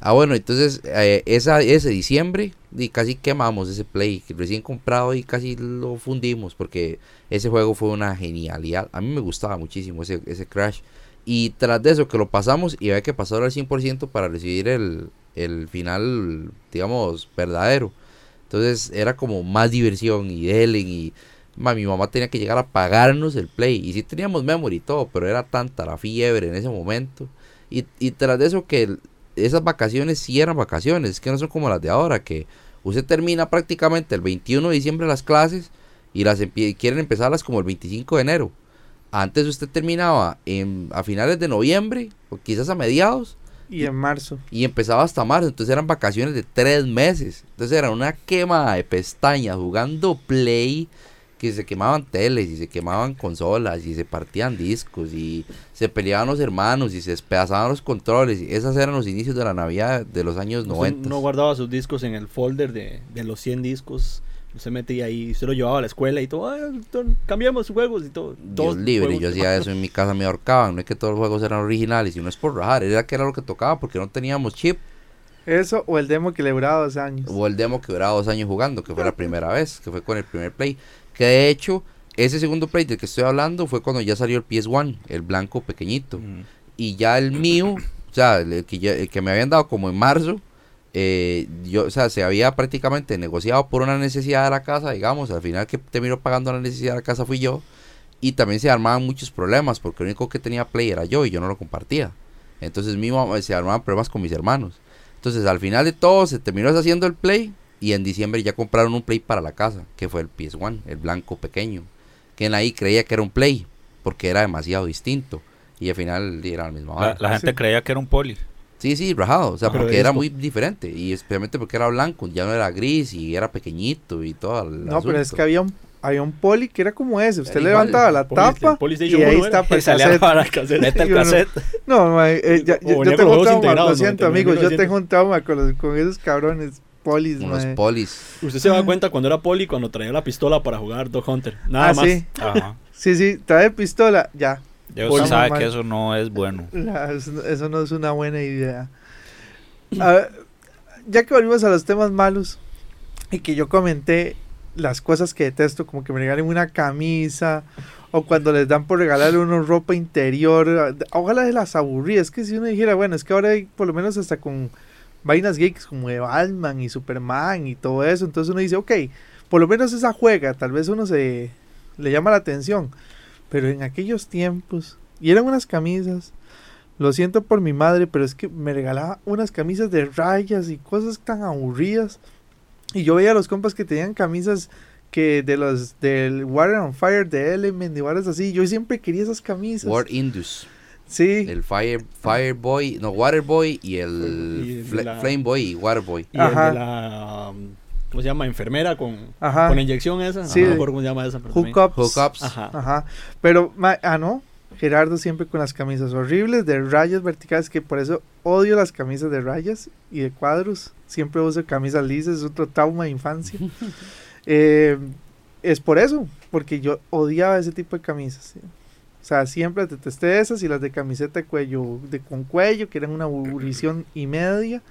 [0.00, 5.56] Ah, bueno, entonces eh, ese diciembre y casi quemamos ese Play recién comprado y casi
[5.56, 6.98] lo fundimos porque
[7.30, 8.88] ese juego fue una genialidad.
[8.92, 10.80] A mí me gustaba muchísimo ese, ese Crash.
[11.24, 14.68] Y tras de eso que lo pasamos y había que pasarlo al 100% para recibir
[14.68, 17.90] el, el final, digamos, verdadero.
[18.44, 21.12] Entonces era como más diversión y dele y
[21.56, 23.76] ma, mi mamá tenía que llegar a pagarnos el play.
[23.84, 27.28] Y sí teníamos memory y todo, pero era tanta la fiebre en ese momento.
[27.70, 29.00] Y, y tras de eso que el-
[29.36, 32.46] esas vacaciones sí eran vacaciones, es que no son como las de ahora, que
[32.84, 35.70] usted termina prácticamente el 21 de diciembre las clases
[36.14, 38.50] y las empie- quieren empezarlas como el 25 de enero.
[39.10, 43.36] Antes usted terminaba en, a finales de noviembre, o quizás a mediados,
[43.68, 44.38] Y en marzo.
[44.50, 47.44] y empezaba hasta marzo, entonces eran vacaciones de tres meses.
[47.50, 50.88] Entonces era una quema de pestañas jugando play,
[51.38, 56.28] que se quemaban teles y se quemaban consolas y se partían discos y se peleaban
[56.28, 58.40] los hermanos y se despedazaban los controles.
[58.40, 61.08] Y esos eran los inicios de la Navidad de los años Usted 90.
[61.08, 64.22] no guardaba sus discos en el folder de, de los 100 discos.
[64.54, 66.48] Usted metía ahí, usted lo llevaba a la escuela y todo.
[66.48, 68.34] "Ay, don, cambiamos juegos y todo.
[68.42, 70.74] Dios Dos libre, yo hacía eso en mi casa, me ahorcaban.
[70.74, 73.14] No es que todos los juegos eran originales y no es por rajar, era que
[73.16, 74.78] era lo que tocaba porque no teníamos chip.
[75.44, 77.26] Eso o el demo que le duraba dos años.
[77.28, 80.02] Hubo el demo que duraba dos años jugando, que fue la primera vez, que fue
[80.02, 80.76] con el primer play.
[81.16, 81.82] Que de hecho,
[82.16, 85.60] ese segundo play del que estoy hablando fue cuando ya salió el PS1, el blanco
[85.62, 86.18] pequeñito.
[86.18, 86.42] Mm.
[86.76, 89.88] Y ya el mío, o sea, el que, ya- el que me habían dado como
[89.88, 90.40] en marzo,
[90.94, 95.30] eh, yo, o sea, se había prácticamente negociado por una necesidad de la casa, digamos,
[95.30, 97.62] al final que terminó pagando la necesidad de la casa fui yo.
[98.20, 101.30] Y también se armaban muchos problemas, porque el único que tenía play era yo y
[101.30, 102.12] yo no lo compartía.
[102.62, 104.74] Entonces mi mamá- se armaban problemas con mis hermanos.
[105.16, 108.94] Entonces al final de todo se terminó haciendo el play y en diciembre ya compraron
[108.94, 111.82] un play para la casa, que fue el PS1, el blanco pequeño.
[112.36, 113.66] Que en ahí creía que era un play,
[114.02, 115.42] porque era demasiado distinto.
[115.78, 117.54] Y al final era la misma La, la gente Sí.
[117.54, 118.36] creía que era un poli.
[118.78, 120.90] Sí, sí, rajado, o sea, Pero de porque era muy diferente.
[120.90, 124.68] Y especialmente porque era blanco, ya no era gris y era pequeñito y todo.
[124.68, 125.36] el No, pero es asunto.
[125.36, 125.72] que había un,
[126.02, 127.40] había un poli que era como ese.
[127.40, 127.86] Usted Era le igual.
[127.88, 129.60] levantaba la Poli- tapa el PlayStation y ahí 1 era.
[129.60, 130.20] está el salía cassette.
[130.20, 130.96] para el cassette.
[131.00, 131.48] El cassette.
[131.86, 134.76] No, ma, eh, ya- yo, yo tengo juegos trauma, lo siento 99, amigos, yo 1900.
[134.76, 137.74] tengo un trauma con, los, con esos cabrones polis, Con los ma.
[137.76, 138.36] polis.
[138.42, 141.56] Usted se da cuenta cuando era poli, cuando traía la pistola para jugar Dog Hunter.
[141.68, 142.04] Nada Ah, más.
[142.04, 142.74] sí, Ajá.
[142.92, 144.60] sí, sí, trae pistola, ya.
[144.94, 145.58] Ya usted sabe Mal.
[145.60, 146.66] que eso no es bueno.
[146.72, 148.88] La- eso, eso no es una buena idea.
[150.00, 150.30] A ver,
[151.08, 152.58] ya que volvimos a los temas malos
[153.30, 154.36] y que yo comenté
[154.74, 157.62] las cosas que detesto, como que me regalen una camisa
[158.10, 162.26] o cuando les dan por regalarle uno ropa interior, ojalá de las aburridas.
[162.26, 164.70] Es que si uno dijera, bueno, es que ahora hay por lo menos hasta con
[165.26, 168.92] vainas geeks como de Batman y Superman y todo eso, entonces uno dice, ok,
[169.48, 171.50] por lo menos esa juega, tal vez uno se
[171.98, 172.90] le llama la atención,
[173.50, 176.32] pero en aquellos tiempos, y eran unas camisas,
[176.98, 180.78] lo siento por mi madre, pero es que me regalaba unas camisas de rayas y
[180.78, 182.18] cosas tan aburridas.
[182.94, 184.70] Y yo veía a los compas que tenían camisas
[185.10, 188.52] que de los del Water on Fire, de Element y varas así.
[188.52, 189.90] Yo siempre quería esas camisas.
[190.08, 190.66] Indus.
[191.06, 191.46] Sí.
[191.48, 196.26] El Fire, Fireboy, no, Waterboy y el, Y el la- Flameboy y Waterboy.
[196.32, 196.68] Y Ajá.
[196.68, 197.48] el de la.
[197.50, 197.68] um,
[198.10, 198.46] ¿Cómo se llama?
[198.46, 199.66] Enfermera con, Ajá.
[199.68, 200.46] con la inyección esa.
[200.46, 200.60] Sí.
[200.62, 201.38] No me acuerdo cómo se llama esa.
[201.38, 201.96] Hookups.
[201.96, 202.42] Hookups.
[202.42, 202.70] Ajá.
[202.72, 203.04] Ajá.
[203.40, 204.42] Pero, ma- ah, no.
[204.78, 209.30] Gerardo siempre con las camisas horribles de rayas verticales, que por eso odio las camisas
[209.30, 210.92] de rayas y de cuadros.
[211.06, 213.58] Siempre uso camisas lisas, es otro trauma de infancia.
[214.48, 214.96] Eh,
[215.62, 218.54] es por eso, porque yo odiaba ese tipo de camisas.
[218.54, 218.60] ¿sí?
[219.26, 222.98] O sea, siempre detesté esas y las de camiseta de cuello, de con cuello, que
[222.98, 224.82] eran una aburrición y media.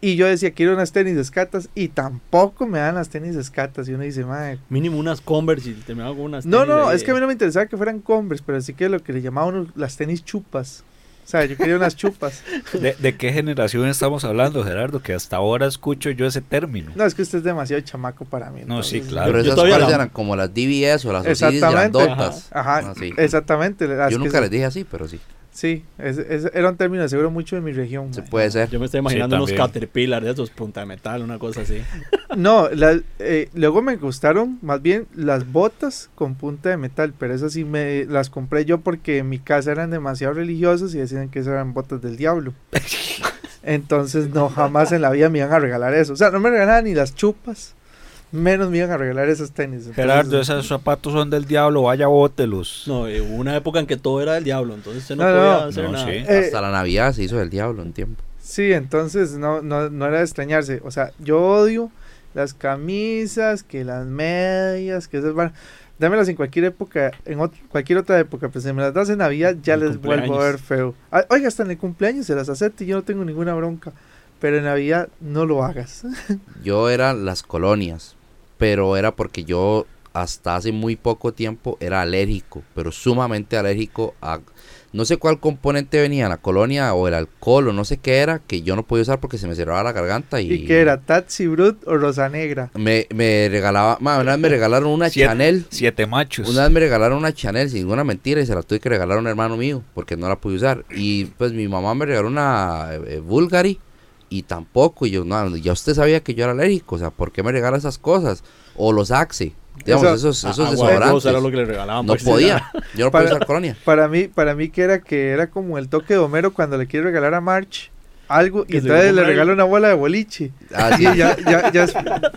[0.00, 3.86] Y yo decía, quiero unas tenis escatas y tampoco me dan las tenis escatas.
[3.86, 6.46] Y uno dice, madre, Mínimo unas Converse y terminaba con unas.
[6.46, 8.58] no, tenis no, ahí es que a mí no me interesaba que fueran Converse, pero
[8.62, 10.82] sí que lo que le llamaban las tenis chupas.
[11.28, 12.42] O sea, yo quería unas chupas.
[12.72, 15.00] ¿De, de qué generación estamos hablando, Gerardo?
[15.02, 16.90] Que hasta ahora escucho yo ese término.
[16.94, 18.62] No, es que usted es demasiado chamaco para mí.
[18.64, 19.32] No, sí, entonces- claro.
[19.32, 21.98] Pero esas la- eran como las DBS o las Osiris Exactamente.
[21.98, 22.48] grandotas.
[22.50, 23.12] Ajá, Ah, sí.
[23.18, 23.86] exactamente.
[23.86, 25.20] las Yo nunca son- les dije así, pero sí.
[25.58, 28.14] Sí, ese- ese era un término de seguro mucho de mi región.
[28.14, 28.70] Se puede ser.
[28.70, 29.50] Yo me estoy imaginando unos.
[29.50, 31.82] Caterpillar de esos, punta de metal, una cosa así.
[32.36, 37.34] No, la- eh, luego me gustaron más bien las botas con punta de metal, pero
[37.34, 41.28] esas sí me las compré yo porque en mi casa eran demasiado religiosas y decían
[41.30, 42.52] que esas eran botas del diablo.
[43.64, 46.12] Entonces no, jamás en la vida me iban a regalar eso.
[46.12, 47.74] O sea, no me regalaban ni las chupas,
[48.32, 49.80] menos me iban a regalar esas tenis.
[49.80, 52.84] Entonces, Gerardo, esos zapatos son del diablo, vaya bótelos.
[52.86, 55.30] No, eh, hubo una época en que todo era del diablo, entonces usted no, No,
[55.30, 56.04] podía no, hacer no, nada.
[56.06, 56.10] sí.
[56.28, 58.22] Eh, Hasta la Navidad se hizo del diablo un tiempo.
[58.40, 60.80] Sí, entonces no, no, no era de extrañarse.
[60.84, 61.90] O sea, yo odio
[62.34, 65.52] las camisas, que las medias, que esas van.
[65.98, 69.18] Dámelas en cualquier época, en ot- cualquier otra época, pues si me las das en
[69.18, 70.60] Navidad ya En les vuelvo a ver cumpleaños.
[70.60, 70.94] feo.
[71.10, 73.92] Ah, Oiga, hasta en el cumpleaños se las acepto y yo no tengo ninguna bronca.
[74.40, 76.04] pero en Navidad no lo hagas.
[76.62, 78.14] Yo era las colonias,
[78.58, 84.40] pero era porque yo hasta hace muy poco tiempo era alérgico, pero sumamente alérgico a
[84.90, 88.38] no sé cuál componente venía, la colonia o el alcohol o no sé qué era,
[88.40, 90.98] que yo no podía usar porque se me cerraba la garganta y, ¿Y qué era?
[91.02, 92.70] ¿Tatsi Brut o Rosa Negra?
[92.74, 96.48] me, me regalaba, ma, una vez me regalaron una Siete- Chanel, Siete machos.
[96.48, 99.18] una vez me regalaron una Chanel sin ninguna mentira y se la tuve que regalar
[99.18, 102.28] a un hermano mío porque no la pude usar y pues mi mamá me regaló
[102.28, 103.78] una eh, eh, Bulgari
[104.30, 107.32] y tampoco y yo no, ya usted sabía que yo era alérgico, o sea, ¿por
[107.32, 108.42] qué me regala esas cosas?
[108.76, 109.52] O los Axe,
[109.84, 111.24] digamos, Eso- esos, esos Agua de desodorantes.
[111.26, 112.06] era lo que le regalaban.
[112.06, 113.76] No que podía, yo no podía usar colonia.
[113.84, 116.86] Para mí, para mí que era que era como el toque de Homero cuando le
[116.86, 117.90] quiere regalar a March
[118.28, 120.52] algo y entonces le regala una bola de boliche.
[120.74, 121.86] Ah, ya, ya, ya,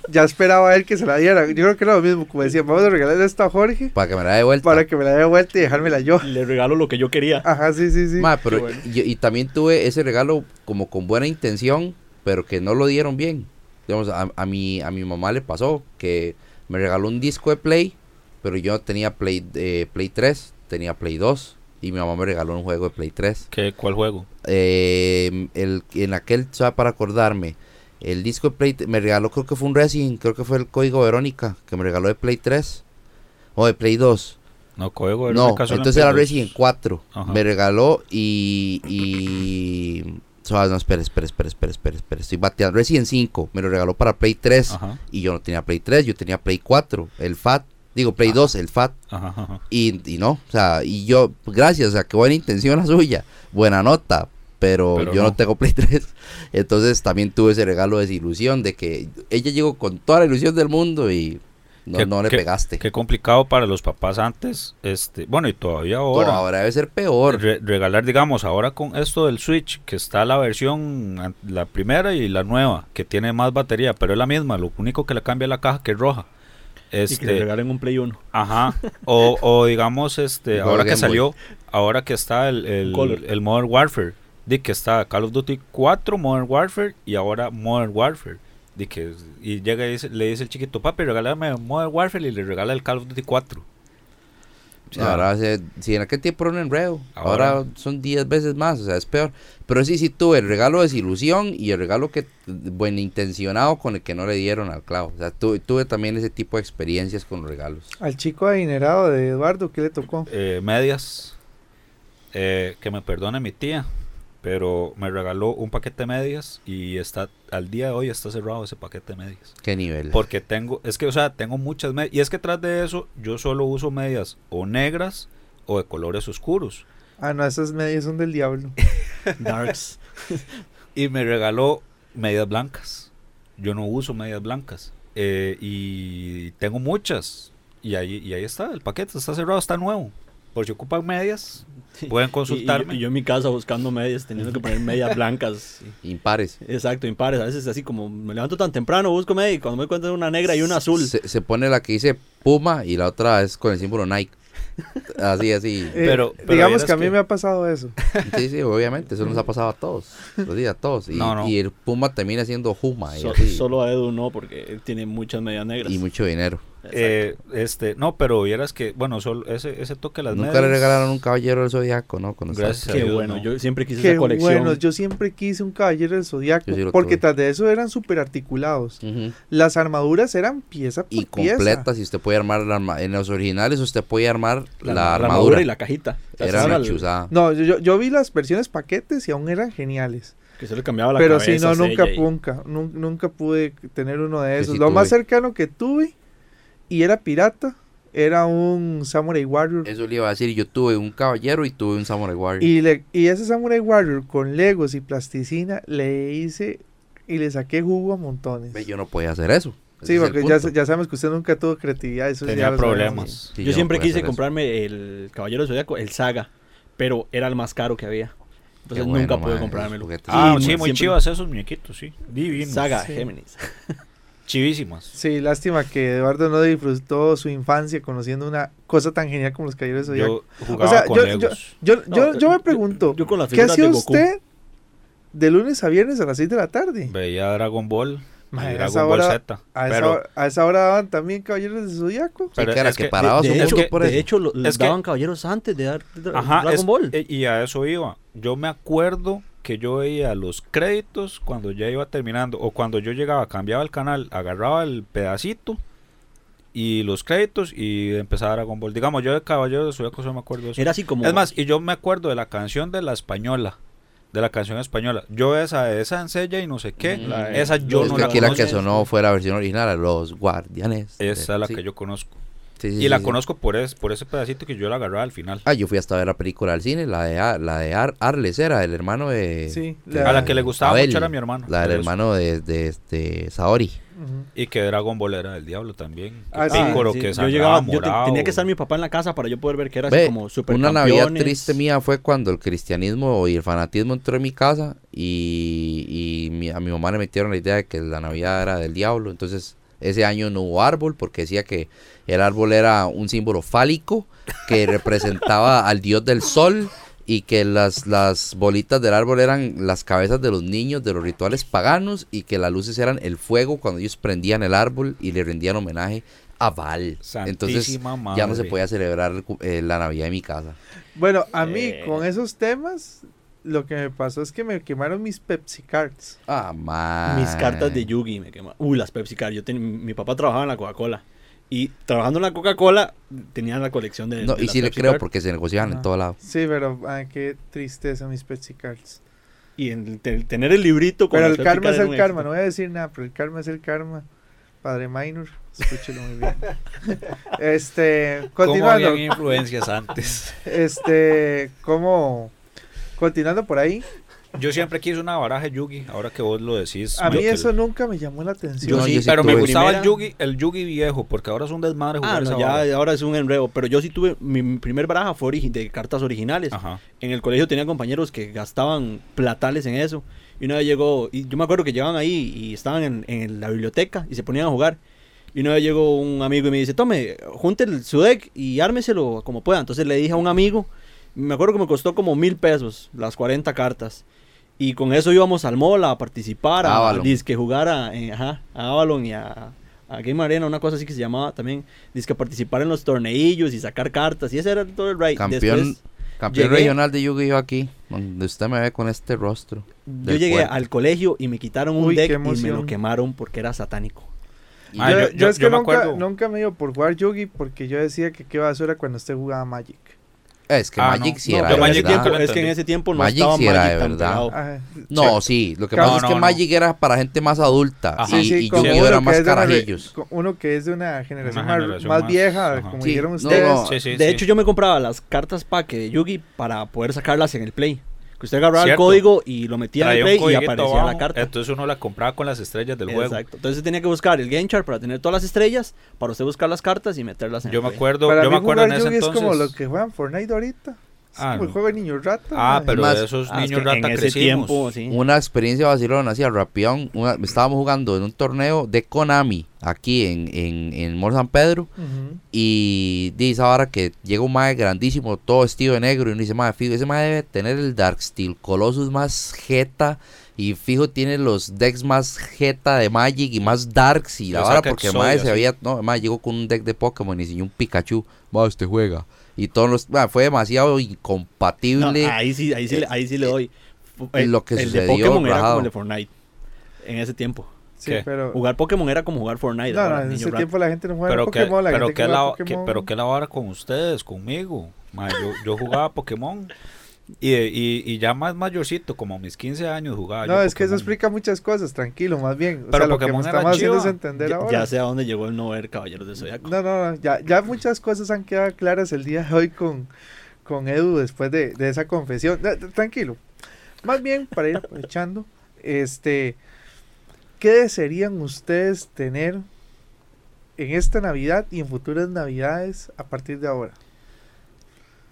[0.09, 1.47] ya esperaba él que se la diera.
[1.47, 4.07] Yo creo que era lo mismo, como decía, vamos a regalarle esto a Jorge para
[4.07, 4.63] que me la dé vuelta.
[4.63, 6.19] para que me la dé de vuelta y dejármela yo.
[6.23, 7.41] Le regalo lo que yo quería.
[7.45, 8.15] Ajá, sí, sí, sí.
[8.17, 8.81] Ma, pero Qué bueno.
[8.85, 13.17] yo- y también tuve ese regalo como con buena intención, pero que no lo dieron
[13.17, 13.45] bien.
[13.87, 16.35] Digamos, a, a mi, a mi mamá le pasó que
[16.69, 17.93] me regaló un disco de Play,
[18.41, 22.55] pero yo tenía Play, eh, Play 3, tenía Play 2, y mi mamá me regaló
[22.55, 23.47] un juego de Play 3.
[23.49, 24.25] ¿Qué, ¿Cuál juego?
[24.45, 27.55] Eh, el, en aquel, para acordarme,
[27.99, 30.67] el disco de Play, me regaló, creo que fue un Resident, creo que fue el
[30.67, 32.83] código Verónica, que me regaló de Play 3,
[33.55, 34.37] o de Play 2.
[34.77, 35.33] No, juego.
[35.33, 37.03] No, entonces era Resident 4.
[37.13, 37.31] Ajá.
[37.31, 38.81] Me regaló y.
[38.87, 42.21] y no, espera, espera, espera, espera, espera, espera.
[42.21, 42.77] Estoy bateando.
[42.77, 44.71] Resident 5 me lo regaló para Play 3.
[44.71, 47.07] Ajá, Y yo no tenía Play 3, yo tenía Play 4.
[47.19, 47.63] El FAT.
[47.93, 48.93] Digo, Play 2, el FAT.
[49.09, 49.59] ajá, ajá.
[49.69, 53.25] Y, y no, o sea, y yo, gracias, o sea, qué buena intención la suya.
[53.51, 54.27] Buena nota.
[54.59, 55.29] Pero, Pero yo no.
[55.29, 55.33] no.
[55.35, 56.07] tengo Play 3.
[56.53, 60.53] Entonces también tuve ese regalo de desilusión de que ella llegó con toda la ilusión
[60.55, 61.39] del mundo y
[61.87, 62.77] no, Qué- no le qué- pegaste.
[62.77, 64.75] Qué complicado para los papás antes.
[64.83, 66.35] este Bueno, y todavía ahora.
[66.35, 67.41] ahora debe ser peor.
[67.41, 72.27] Re- regalar, digamos, ahora con esto del Switch, que está la versión, la primera y
[72.29, 75.45] la nueva, que tiene más batería, pero es la misma, lo único que le cambia
[75.45, 76.27] es la caja que es roja.
[76.91, 78.17] Y que le Este, regalen un Play 1.
[78.31, 78.73] ajá,
[79.05, 80.99] o, o digamos, este, ahora que Game Boy.
[80.99, 81.35] salió,
[81.71, 84.13] ahora que está el, el, el Modern Warfare,
[84.45, 88.37] de que está Call of Duty 4, Modern Warfare y ahora Modern Warfare.
[88.75, 92.31] De que, y llega y dice- le dice el chiquito, papi, regálame Modern Warfare y
[92.31, 93.63] le regala el Call of Duty 4.
[94.91, 98.27] O sea, Ahora, se- si en aquel tiempo era un enredo, ahora, Ahora- son 10
[98.27, 99.31] veces más, o sea, es peor.
[99.65, 103.95] Pero sí, sí tuve el regalo de desilusión y el regalo que buen intencionado con
[103.95, 105.13] el que no le dieron al clavo.
[105.15, 107.89] O sea, tuve, tuve también ese tipo de experiencias con regalos.
[108.01, 110.25] Al chico adinerado de Eduardo, ¿qué le tocó?
[110.31, 111.35] eh, medias.
[112.33, 113.85] eh, que me perdone mi tía.
[114.41, 118.63] Pero me regaló un paquete de medias y está al día de hoy está cerrado
[118.63, 119.53] ese paquete de medias.
[119.61, 120.09] ¿Qué nivel?
[120.09, 122.13] Porque tengo, es que, o sea, tengo muchas medias.
[122.13, 125.29] Y es que tras de eso, yo solo uso medias o negras
[125.67, 126.85] o de colores oscuros.
[127.19, 128.71] Ah, no, esas medias son del diablo.
[129.39, 129.99] Darks.
[130.95, 131.83] Y me regaló
[132.15, 133.11] medias blancas.
[133.57, 134.91] Yo no uso medias blancas.
[135.15, 137.51] Eh, y tengo muchas.
[137.83, 140.11] Y ahí, y ahí está, el paquete está cerrado, está nuevo.
[140.53, 141.65] Por si ocupan medias,
[142.09, 142.93] pueden Y- y, consultarme.
[142.93, 145.79] yo, y yo en mi casa buscando medias, teniendo que poner medias blancas.
[146.03, 146.57] Impares.
[146.67, 147.39] Exacto, impares.
[147.41, 150.31] A veces así como me levanto tan temprano, busco medias y cuando me encuentro una
[150.31, 151.05] negra y una azul.
[151.05, 154.31] Se, se pone la que dice Puma y la otra es con el símbolo Nike.
[155.19, 155.81] Así, así.
[155.81, 157.89] Eh, Pero- pero digamos que a mí que- me ha pasado eso.
[158.37, 160.05] Sí, sí, obviamente, eso nos ha pasado a todos.
[160.37, 161.09] Los días a todos.
[161.09, 161.47] Y, No, no.
[161.47, 165.41] y el Puma termina siendo Juma So- solo a Edu no, porque él tiene muchas
[165.41, 165.91] medias negras.
[165.91, 166.59] y mucho dinero.
[166.91, 170.63] Eh, este, no, pero vieras que, bueno, solo ese, ese toque de las Nunca medias.
[170.63, 172.33] le regalaron un caballero del zodiaco, ¿no?
[172.33, 173.43] Cuando estaba- Gracias a Qué Dios, bueno, no.
[173.43, 174.53] yo siempre quise Qué esa colección.
[174.63, 176.73] bueno, yo siempre quise un caballero del zodiaco.
[176.73, 178.99] Sí porque tras de eso eran súper articulados.
[179.49, 181.55] Las armaduras eran pieza por Y pieza.
[181.57, 185.15] completa, si usted puede armar la arma- en los originales, usted puede armar la, la,
[185.15, 185.61] armadura.
[185.61, 186.17] y la cajita.
[186.39, 187.27] Era una chuzada.
[187.29, 190.35] No, yo, yo, yo vi las versiones paquetes y aún eran geniales.
[190.59, 191.51] Que se le cambiaba la Pero cabeza.
[191.51, 194.73] sí, no, a nunca, y- nunca, nun- nunca pude tener uno de esos.
[194.73, 196.13] sí Lo más cercano que tuve,
[196.91, 197.75] y era pirata,
[198.13, 199.87] era un Samurai Warrior.
[199.87, 202.61] Eso le iba a decir, yo tuve un caballero y tuve un samurai warrior.
[202.63, 206.79] Y, le, y ese Samurai Warrior con Legos y plasticina le hice
[207.27, 208.73] y le saqué jugo a montones.
[208.85, 209.73] Yo no podía hacer eso.
[210.01, 212.29] Sí, porque ya, ya sabemos que usted nunca tuvo creatividad.
[212.29, 212.97] Eso ya Tenía lo sabemos.
[212.97, 213.53] problemas.
[213.55, 214.27] Sí, yo siempre quise eso.
[214.27, 216.49] comprarme el Caballero del Zodiaco, el Saga,
[216.97, 218.33] pero era el más caro que había.
[218.83, 220.09] Entonces bueno, nunca pude comprármelo.
[220.27, 222.13] Ah, sí, muy siempre- chivas esos muñequitos, sí.
[222.33, 222.73] Divinos.
[222.73, 223.13] Saga, Sí.
[223.13, 223.55] Géminis.
[224.51, 225.05] Chivísimas.
[225.05, 229.75] Sí, lástima que Eduardo no disfrutó su infancia conociendo una cosa tan genial como los
[229.77, 230.43] Caballeros Zodiaco.
[230.59, 231.75] Yo jugaba O sea, con yo- Legos.
[231.81, 234.39] Yo, No, yo, yo me yo- pregunto, yo con ¿qué hacía de usted
[235.31, 237.07] de lunes a viernes a las 6 de la tarde?
[237.11, 238.19] Veía Dragon Ball
[238.51, 239.61] a Dragon esa Ball hora- Z.
[239.73, 242.45] A esa, Pero hora, a esa hora daban también Caballeros del Zodiaco.
[242.47, 244.51] Sí, pero que era es que que- paraba de, de hecho, por de hecho, lo-
[244.53, 247.09] les Es que- daban caballeros antes de dar de- Ajá, Dragon es- Ball.
[247.13, 248.17] eh, y a eso iba.
[248.33, 253.11] Yo me acuerdo que yo veía los créditos cuando ya iba terminando o cuando yo
[253.11, 255.77] llegaba, cambiaba el canal, agarraba el pedacito
[256.73, 258.93] y los créditos y empezaba Dragon Ball.
[258.93, 260.81] Digamos, yo de Caballero de Zodíaco solo me acuerdo de eso.
[260.81, 261.25] Era así como.
[261.25, 263.77] Es más, y yo me acuerdo de la canción de la española.
[264.31, 265.25] De la canción española.
[265.27, 267.17] Yo esa, esa ensella y no sé qué.
[267.17, 267.53] Mm.
[267.55, 268.63] Esa yo es no que la aquí la conozco.
[268.65, 271.17] que sonó fue la versión original, a los guardianes.
[271.19, 271.75] Esa es la Sí.
[271.75, 272.37] que yo conozco.
[272.81, 275.21] Sí, sí, y la sí, conozco por, es, por ese pedacito que yo la agarraba
[275.21, 275.61] al final.
[275.65, 278.57] Ah, yo fui hasta ver la película al cine, la de, la de Ar- Arles
[278.57, 279.69] era, el hermano de...
[279.69, 281.67] Sí, A la que le gustaba Abel, mucho era mi hermano.
[281.69, 283.91] La del hermano de, de, este, Saori.
[284.55, 286.43] Y que Dragon Ball era del diablo también.
[286.51, 286.67] Ah,
[287.13, 289.57] que yo llegaba, yo te- tenía que estar mi papá en la casa para yo
[289.59, 292.59] poder ver que era así Ve, como super una Navidad triste mía fue cuando el
[292.59, 296.05] cristianismo y el fanatismo entró en mi casa y,
[296.47, 298.93] y mi- a mi mamá le metieron la idea de que la Navidad era del
[298.93, 299.31] diablo.
[299.31, 301.87] Entonces ese año no hubo árbol porque decía que
[302.27, 304.25] el árbol era un símbolo fálico
[304.67, 306.89] que representaba al dios del sol
[307.25, 311.23] y que las, las bolitas del árbol eran las cabezas de los niños de los
[311.23, 315.31] rituales paganos y que las luces eran el fuego cuando ellos prendían el árbol y
[315.31, 316.23] le rendían homenaje
[316.59, 317.17] a Val.
[317.45, 317.99] Entonces
[318.35, 320.75] ya no se podía celebrar eh, la Navidad en mi casa.
[321.15, 322.03] Bueno, a mí Eh.
[322.05, 323.21] con esos temas,
[323.63, 326.39] lo que me pasó es que me quemaron mis Pepsi Cards.
[326.47, 327.39] Ah, man.
[327.39, 328.75] Mis cartas de Yugi me quemaban.
[328.79, 329.53] Uy, las Pepsi Card.
[329.53, 331.23] Yo ten- mi papá trabajaba en la Coca-Cola.
[331.69, 333.13] Y trabajando en la Coca-Cola,
[333.53, 334.43] tenían la colección de.
[334.43, 335.19] No, de y las sí le creo Card.
[335.19, 336.35] porque se negociaban en todo lado.
[336.39, 339.21] Sí, pero ah, qué tristeza mis Pepsi Cards.
[339.77, 342.43] Y en te- tener el librito con Pero el karma es el karma, éxito.
[342.43, 344.23] no voy a decir nada, pero el karma es el karma.
[344.81, 345.47] Padre Minor,
[345.79, 346.55] escúchelo muy bien.
[347.59, 350.53] este, ¿Cómo continuando, habían influencias antes?
[350.65, 352.51] este, como,
[353.21, 354.03] continuando por ahí,
[354.59, 357.17] Yo siempre quise una baraja de Yugi, ahora que vos lo decís.
[357.21, 358.89] a mí eso nunca me llamó la atención.
[358.89, 361.49] Yo No, sí, yo sí Pero me gustaba el Primera- Yugi, el Yugi viejo, porque
[361.49, 363.69] ahora es un desmadre jugar Ah, no, esa ya ahora es un enredo.
[363.69, 364.35] Pero yo sí tuve.
[364.41, 366.73] Mi, mi primer baraja fue origi- de cartas originales.
[366.73, 366.99] Ajá.
[367.21, 370.21] En el colegio tenía compañeros que gastaban platales en eso.
[370.59, 373.61] Y una vez llegó, y yo me acuerdo que llegaban ahí y estaban en, en
[373.61, 374.97] la biblioteca y se ponían a jugar.
[375.53, 378.81] Y una vez llegó un amigo y me dice, tome, junte el- su deck y
[378.81, 379.79] ármeselo como pueda.
[379.79, 380.87] Entonces le dije a un amigo,
[381.35, 384.25] me acuerdo que me costó como mil pesos las 40 cartas.
[384.77, 387.23] Y con eso íbamos al mall a participar, a, Avalon.
[387.45, 389.71] que jugar a, en- ajá, a Avalon y a,
[390.09, 391.83] a Game Arena, una cosa así que se llamaba también.
[392.15, 394.51] Dice participar en los torneillos y sacar cartas.
[394.53, 395.35] Y ese era todo el ride.
[395.35, 396.03] Campeón, Después,
[396.39, 399.83] campeón llegué- regional de Yu-Gi-Oh aquí, donde usted me ve con este rostro.
[400.07, 400.73] Yo llegué puerto.
[400.73, 404.23] al colegio y me quitaron un Uy, deck y me lo quemaron porque era satánico.
[404.97, 406.17] Ah, yo, yo- yo yo- es que yo me nunca, acuerdo.
[406.17, 409.63] nunca me dio por jugar Yugi porque yo decía que qué basura cuando usted jugaba
[409.63, 409.99] Magic.
[410.79, 411.39] Es que Ah, Magic no.
[411.39, 412.09] sí No, era de ese Magic verdad.
[412.23, 414.47] tiempo, lo es que en ese tiempo no Magic estaba sí era Magic de verdad.
[414.47, 414.79] Ajá.
[415.09, 416.39] No, sí, lo que No, pasa es que no.
[416.39, 418.39] Magic era para gente más adulta Ajá.
[418.39, 420.15] y, Sí, sí, y Yu-Gi-Oh era que más es de una re- carajillos.
[420.29, 422.81] Uno que es de una generación, Una más- generación más, más- vieja, ajá.
[422.91, 423.67] como Sí, dijeron no, ustedes.
[423.67, 423.87] no.
[423.87, 424.23] Sí, sí, de sí.
[424.31, 428.01] hecho, yo me compraba las cartas pack de Yugi para poder sacarlas en el Play.
[428.41, 429.03] Que usted agarraba Cierto.
[429.03, 431.39] el código y lo metía en el Play y aparecía la carta.
[431.41, 433.21] Entonces uno la compraba con las estrellas del juego.
[433.23, 433.55] Exacto.
[433.57, 436.67] Entonces tenía que buscar el Game Chart para tener todas las estrellas, para usted buscar
[436.67, 437.97] las cartas y meterlas en Yo el me Play.
[437.97, 439.41] acuerdo, Para yo mí me acuerdo en ese Yugi es entonces.
[439.43, 440.97] como lo que juegan Fortnite ahorita.
[441.37, 441.73] Ah, como el no.
[441.73, 442.47] juego de niño rata.
[442.51, 442.85] Ah, mae.
[442.85, 444.67] pero de esos Ah, es niños que rata en ese crecimos.
[444.67, 445.09] tiempo, sí.
[445.11, 447.09] Una experiencia vacilona, así rapión.
[447.13, 451.83] Una, estábamos jugando en un torneo de Konami aquí en, en, en Mall San Pedro.
[451.97, 452.37] Ujú.
[452.51, 456.29] Y dice ahora que llega un mae grandísimo, todo vestido de negro.
[456.29, 460.19] Y uno dice, mae, fijo, ese mae debe tener el Dark Steel Colossus más jeta.
[460.57, 464.41] Y fijo, tiene los decks más jeta de Magic y más Darks.
[464.41, 465.75] Y la vara, porque mae se había.
[465.81, 468.23] No, mae llegó con un deck de Pokémon y enseñó un Pikachu.
[468.55, 469.25] Va, usted juega.
[469.57, 470.09] Y todos los.
[470.09, 472.25] mae, fue demasiado No, incompatible.
[472.27, 473.71] ahí sí, ahí sí, le- ahí sí le doy.
[474.33, 475.73] eh, lo que el de sucedió, Pokémon era rajado.
[475.73, 476.31] como el de Fortnite.
[477.05, 477.67] En ese tiempo.
[477.97, 478.21] Sí, ¿Qué?
[478.25, 478.51] pero.
[478.51, 479.93] Jugar Pokémon era como jugar Fortnite.
[479.93, 480.57] No, no, en ese rata.
[480.57, 481.83] tiempo la gente no juega Pero que, Pokémon.
[481.83, 482.85] La pero gente que la, que- Pokémon.
[482.85, 484.89] pero que la vara con ustedes, conmigo.
[485.13, 486.71] Ma, yo, yo jugaba Pokémon
[487.39, 490.47] y, y, y ya más mayorcito, como a mis 15 años jugaba.
[490.47, 492.85] No, yo es que eso explica muchas cosas, tranquilo, más bien.
[492.87, 494.11] O Pero sea, lo que me Pokémon era estamos haciendo es chiva.
[494.11, 494.71] entender Ya, ahora.
[494.71, 496.69] ya sé a dónde llegó el no ver Caballeros de Zodiaco.
[496.69, 500.07] No, no, no, ya, ya muchas cosas han quedado claras el día de hoy con,
[500.63, 502.59] con Edu después de, de esa confesión.
[502.61, 503.37] No, tranquilo.
[504.03, 505.45] Más bien, para ir aprovechando,
[505.83, 506.55] este,
[507.59, 509.59] ¿qué desearían ustedes tener
[510.77, 513.93] en esta Navidad y en futuras Navidades a partir de ahora?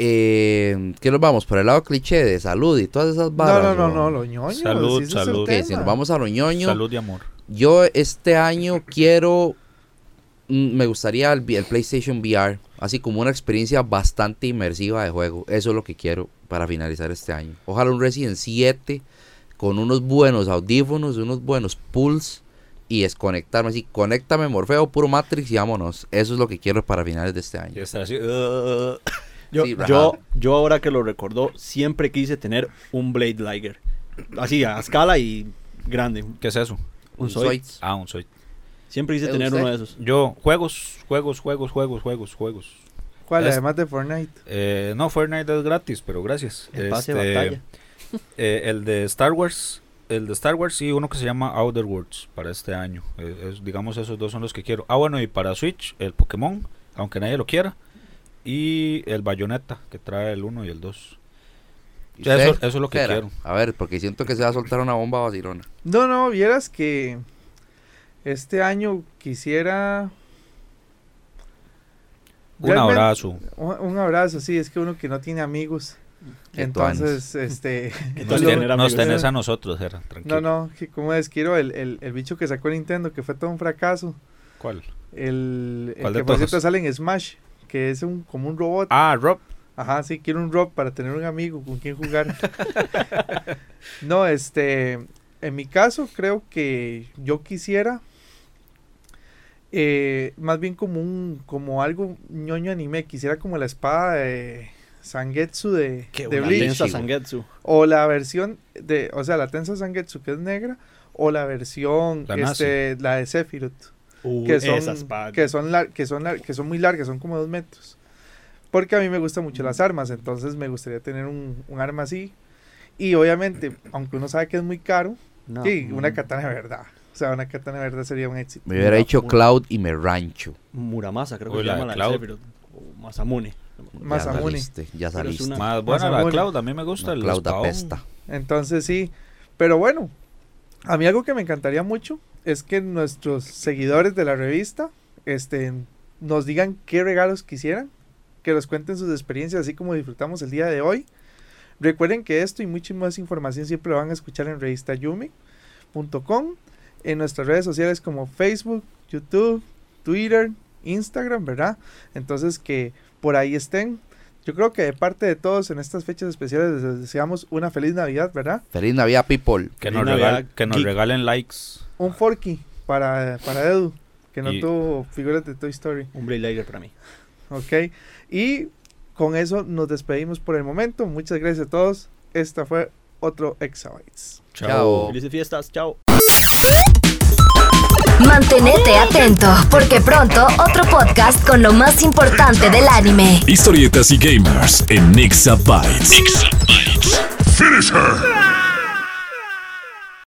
[0.01, 1.45] Eh, ¿Qué nos vamos?
[1.45, 3.75] Por el lado cliché de salud y todas esas No, barras.
[3.77, 3.95] no, no, ¿o?
[3.95, 4.51] no, lo ñoño.
[4.55, 5.43] Salud, si salud.
[5.43, 7.21] Ok, si nos vamos a lo ñoño, Salud y amor.
[7.49, 9.55] yo este año quiero,
[10.47, 15.43] mm, me gustaría el, PlayStation VR, así como una experiencia bastante inmersiva de juego.
[15.49, 17.55] Eso es lo que quiero para finalizar este año.
[17.65, 19.01] Ojalá un Resident 7
[19.57, 22.41] con unos buenos audífonos, unos buenos pulls
[22.87, 23.85] y desconectarme así.
[23.91, 26.07] Conéctame Morfeo, puro Matrix y vámonos.
[26.09, 27.73] Eso es lo que quiero para finales de este año.
[27.83, 28.97] "Uh".
[29.51, 33.79] Yo, Sí, yo, yo ahora que lo recordó, siempre quise tener un Blade Liger.
[34.37, 35.47] Así, a escala y
[35.87, 36.23] grande.
[36.39, 36.77] ¿Qué es eso?
[37.17, 37.61] Un Un.
[37.81, 38.25] Ah, un soy.
[38.89, 39.59] Siempre quise ¿Eh, tener usted?
[39.61, 39.97] uno de esos.
[39.99, 42.75] Yo, juegos, juegos, juegos, juegos, juegos, juegos.
[43.25, 43.45] ¿Cuál?
[43.45, 44.31] Es- Además de Fortnite.
[44.47, 46.69] Eh, no, Fortnite es gratis, pero gracias.
[46.73, 47.61] El pase de Este, batalla.
[48.37, 51.85] eh, el de Star Wars, el de Star Wars y uno que se llama Outer
[51.85, 53.03] Worlds para este año.
[53.19, 54.85] Eh, es- digamos, esos dos son los que quiero.
[54.87, 57.75] Ah, bueno, y para Switch, el Pokémon, aunque nadie lo quiera.
[58.45, 61.19] Y el Bayonetta, que trae el 1 y el 2.
[62.17, 63.29] ¿Y Ya, eso- es lo que quiero.
[63.43, 65.63] A ver, porque siento que se va a soltar una bomba vacilona.
[65.83, 67.17] No, no, vieras que
[68.25, 70.09] este año quisiera
[72.59, 73.37] Un Realmente- abrazo.
[73.55, 75.95] un, un abrazo, sí, es que uno que no tiene amigos.
[76.53, 77.93] Entonces, este...
[78.15, 80.41] Que Nos, ten- tenés a nosotros, Jera, tranquilo.
[80.41, 83.35] No, no, que como es, quiero el, el, el bicho que sacó Nintendo, que fue
[83.35, 84.13] todo un fracaso.
[84.57, 84.83] ¿Cuál?
[85.13, 87.35] El, el ¿Cuál que de por cierto sale en Smash,
[87.69, 88.89] que es un como un robot.
[88.91, 89.39] Ah, Rob.
[89.77, 92.35] Ajá, sí, quiero un Rob para tener un amigo con quien jugar.
[94.01, 94.99] no, este,
[95.41, 98.01] en mi caso creo que yo quisiera
[99.71, 104.69] eh, más bien como un, como algo ñoño anime, quisiera como la espada de
[105.01, 106.87] Sangetsu de, Qué de Bleach, tensa.
[106.87, 107.45] Sangetsu.
[107.61, 110.77] o la versión de, o sea, la tensa Sangetsu que es negra,
[111.13, 113.93] o la versión, La este, la de Sephiroth
[114.23, 115.31] Uy, que son, esa espada.
[115.31, 117.97] que son, lar- que, son lar- que son muy largas, son como dos metros.
[118.71, 122.03] Porque a mí me gustan mucho las armas, entonces me gustaría tener un, un arma
[122.03, 122.33] así.
[122.97, 125.15] Y obviamente, aunque uno sabe que es muy caro,
[125.47, 125.63] No.
[125.63, 126.13] sí, una Mm.
[126.13, 126.81] katana de verdad.
[127.13, 128.63] O sea, una katana de verdad sería un éxito.
[128.69, 129.23] Me hubiera hecho.
[129.23, 130.53] Cloud y me rancho.
[130.73, 132.11] Muramasa, creo que se la llama la de Cloud.
[132.13, 132.39] Sephiroth.
[132.75, 133.49] O Masamune.
[133.93, 134.43] Ya Masamune.
[134.59, 135.43] saliste, ya Pero saliste.
[135.45, 136.31] una- Más buena la Masamune.
[136.33, 138.03] Cloud, a mí me gusta el Cloud apesta.
[138.27, 139.11] Entonces sí,
[139.57, 140.09] pero bueno,
[140.83, 144.89] a mí algo que me encantaría mucho es que nuestros seguidores de la revista
[145.25, 145.73] este,
[146.21, 147.89] nos digan qué regalos quisieran,
[148.43, 151.05] que nos cuenten sus experiencias así como disfrutamos el día de hoy.
[151.79, 156.55] Recuerden que esto y mucha más información siempre lo van a escuchar en revistayumi.com,
[157.03, 159.63] en nuestras redes sociales como Facebook, YouTube,
[160.03, 160.51] Twitter,
[160.83, 161.77] Instagram, ¿verdad?
[162.13, 163.99] Entonces que por ahí estén.
[164.49, 167.93] Yo creo que de parte de todos en estas fechas especiales les deseamos una feliz
[167.93, 168.63] Navidad, ¿verdad?
[168.71, 169.69] Feliz Navidad, people.
[169.79, 170.85] Que Feliz nos, Navidad, regal- que nos geek.
[170.87, 171.55] regalen likes.
[171.99, 173.93] Un Forky para, para Edu,
[174.33, 176.07] que no Y- tuvo figuras de Toy Story.
[176.15, 176.89] Un Blade Lager para mí.
[177.51, 177.91] ¿Ok?
[178.31, 178.69] Y
[179.13, 181.05] con eso nos despedimos por el momento.
[181.05, 182.09] Muchas gracias a todos.
[182.33, 182.89] Esta fue
[183.19, 184.41] otro Exabytes.
[184.55, 185.09] Chao.
[185.09, 185.71] Felices fiestas.
[185.71, 185.95] Chao.
[188.19, 193.41] Mantenete atento, porque pronto otro podcast con lo más importante del anime.
[193.47, 196.21] Historietas y gamers en Nixabytes.
[197.57, 198.48] Finish her!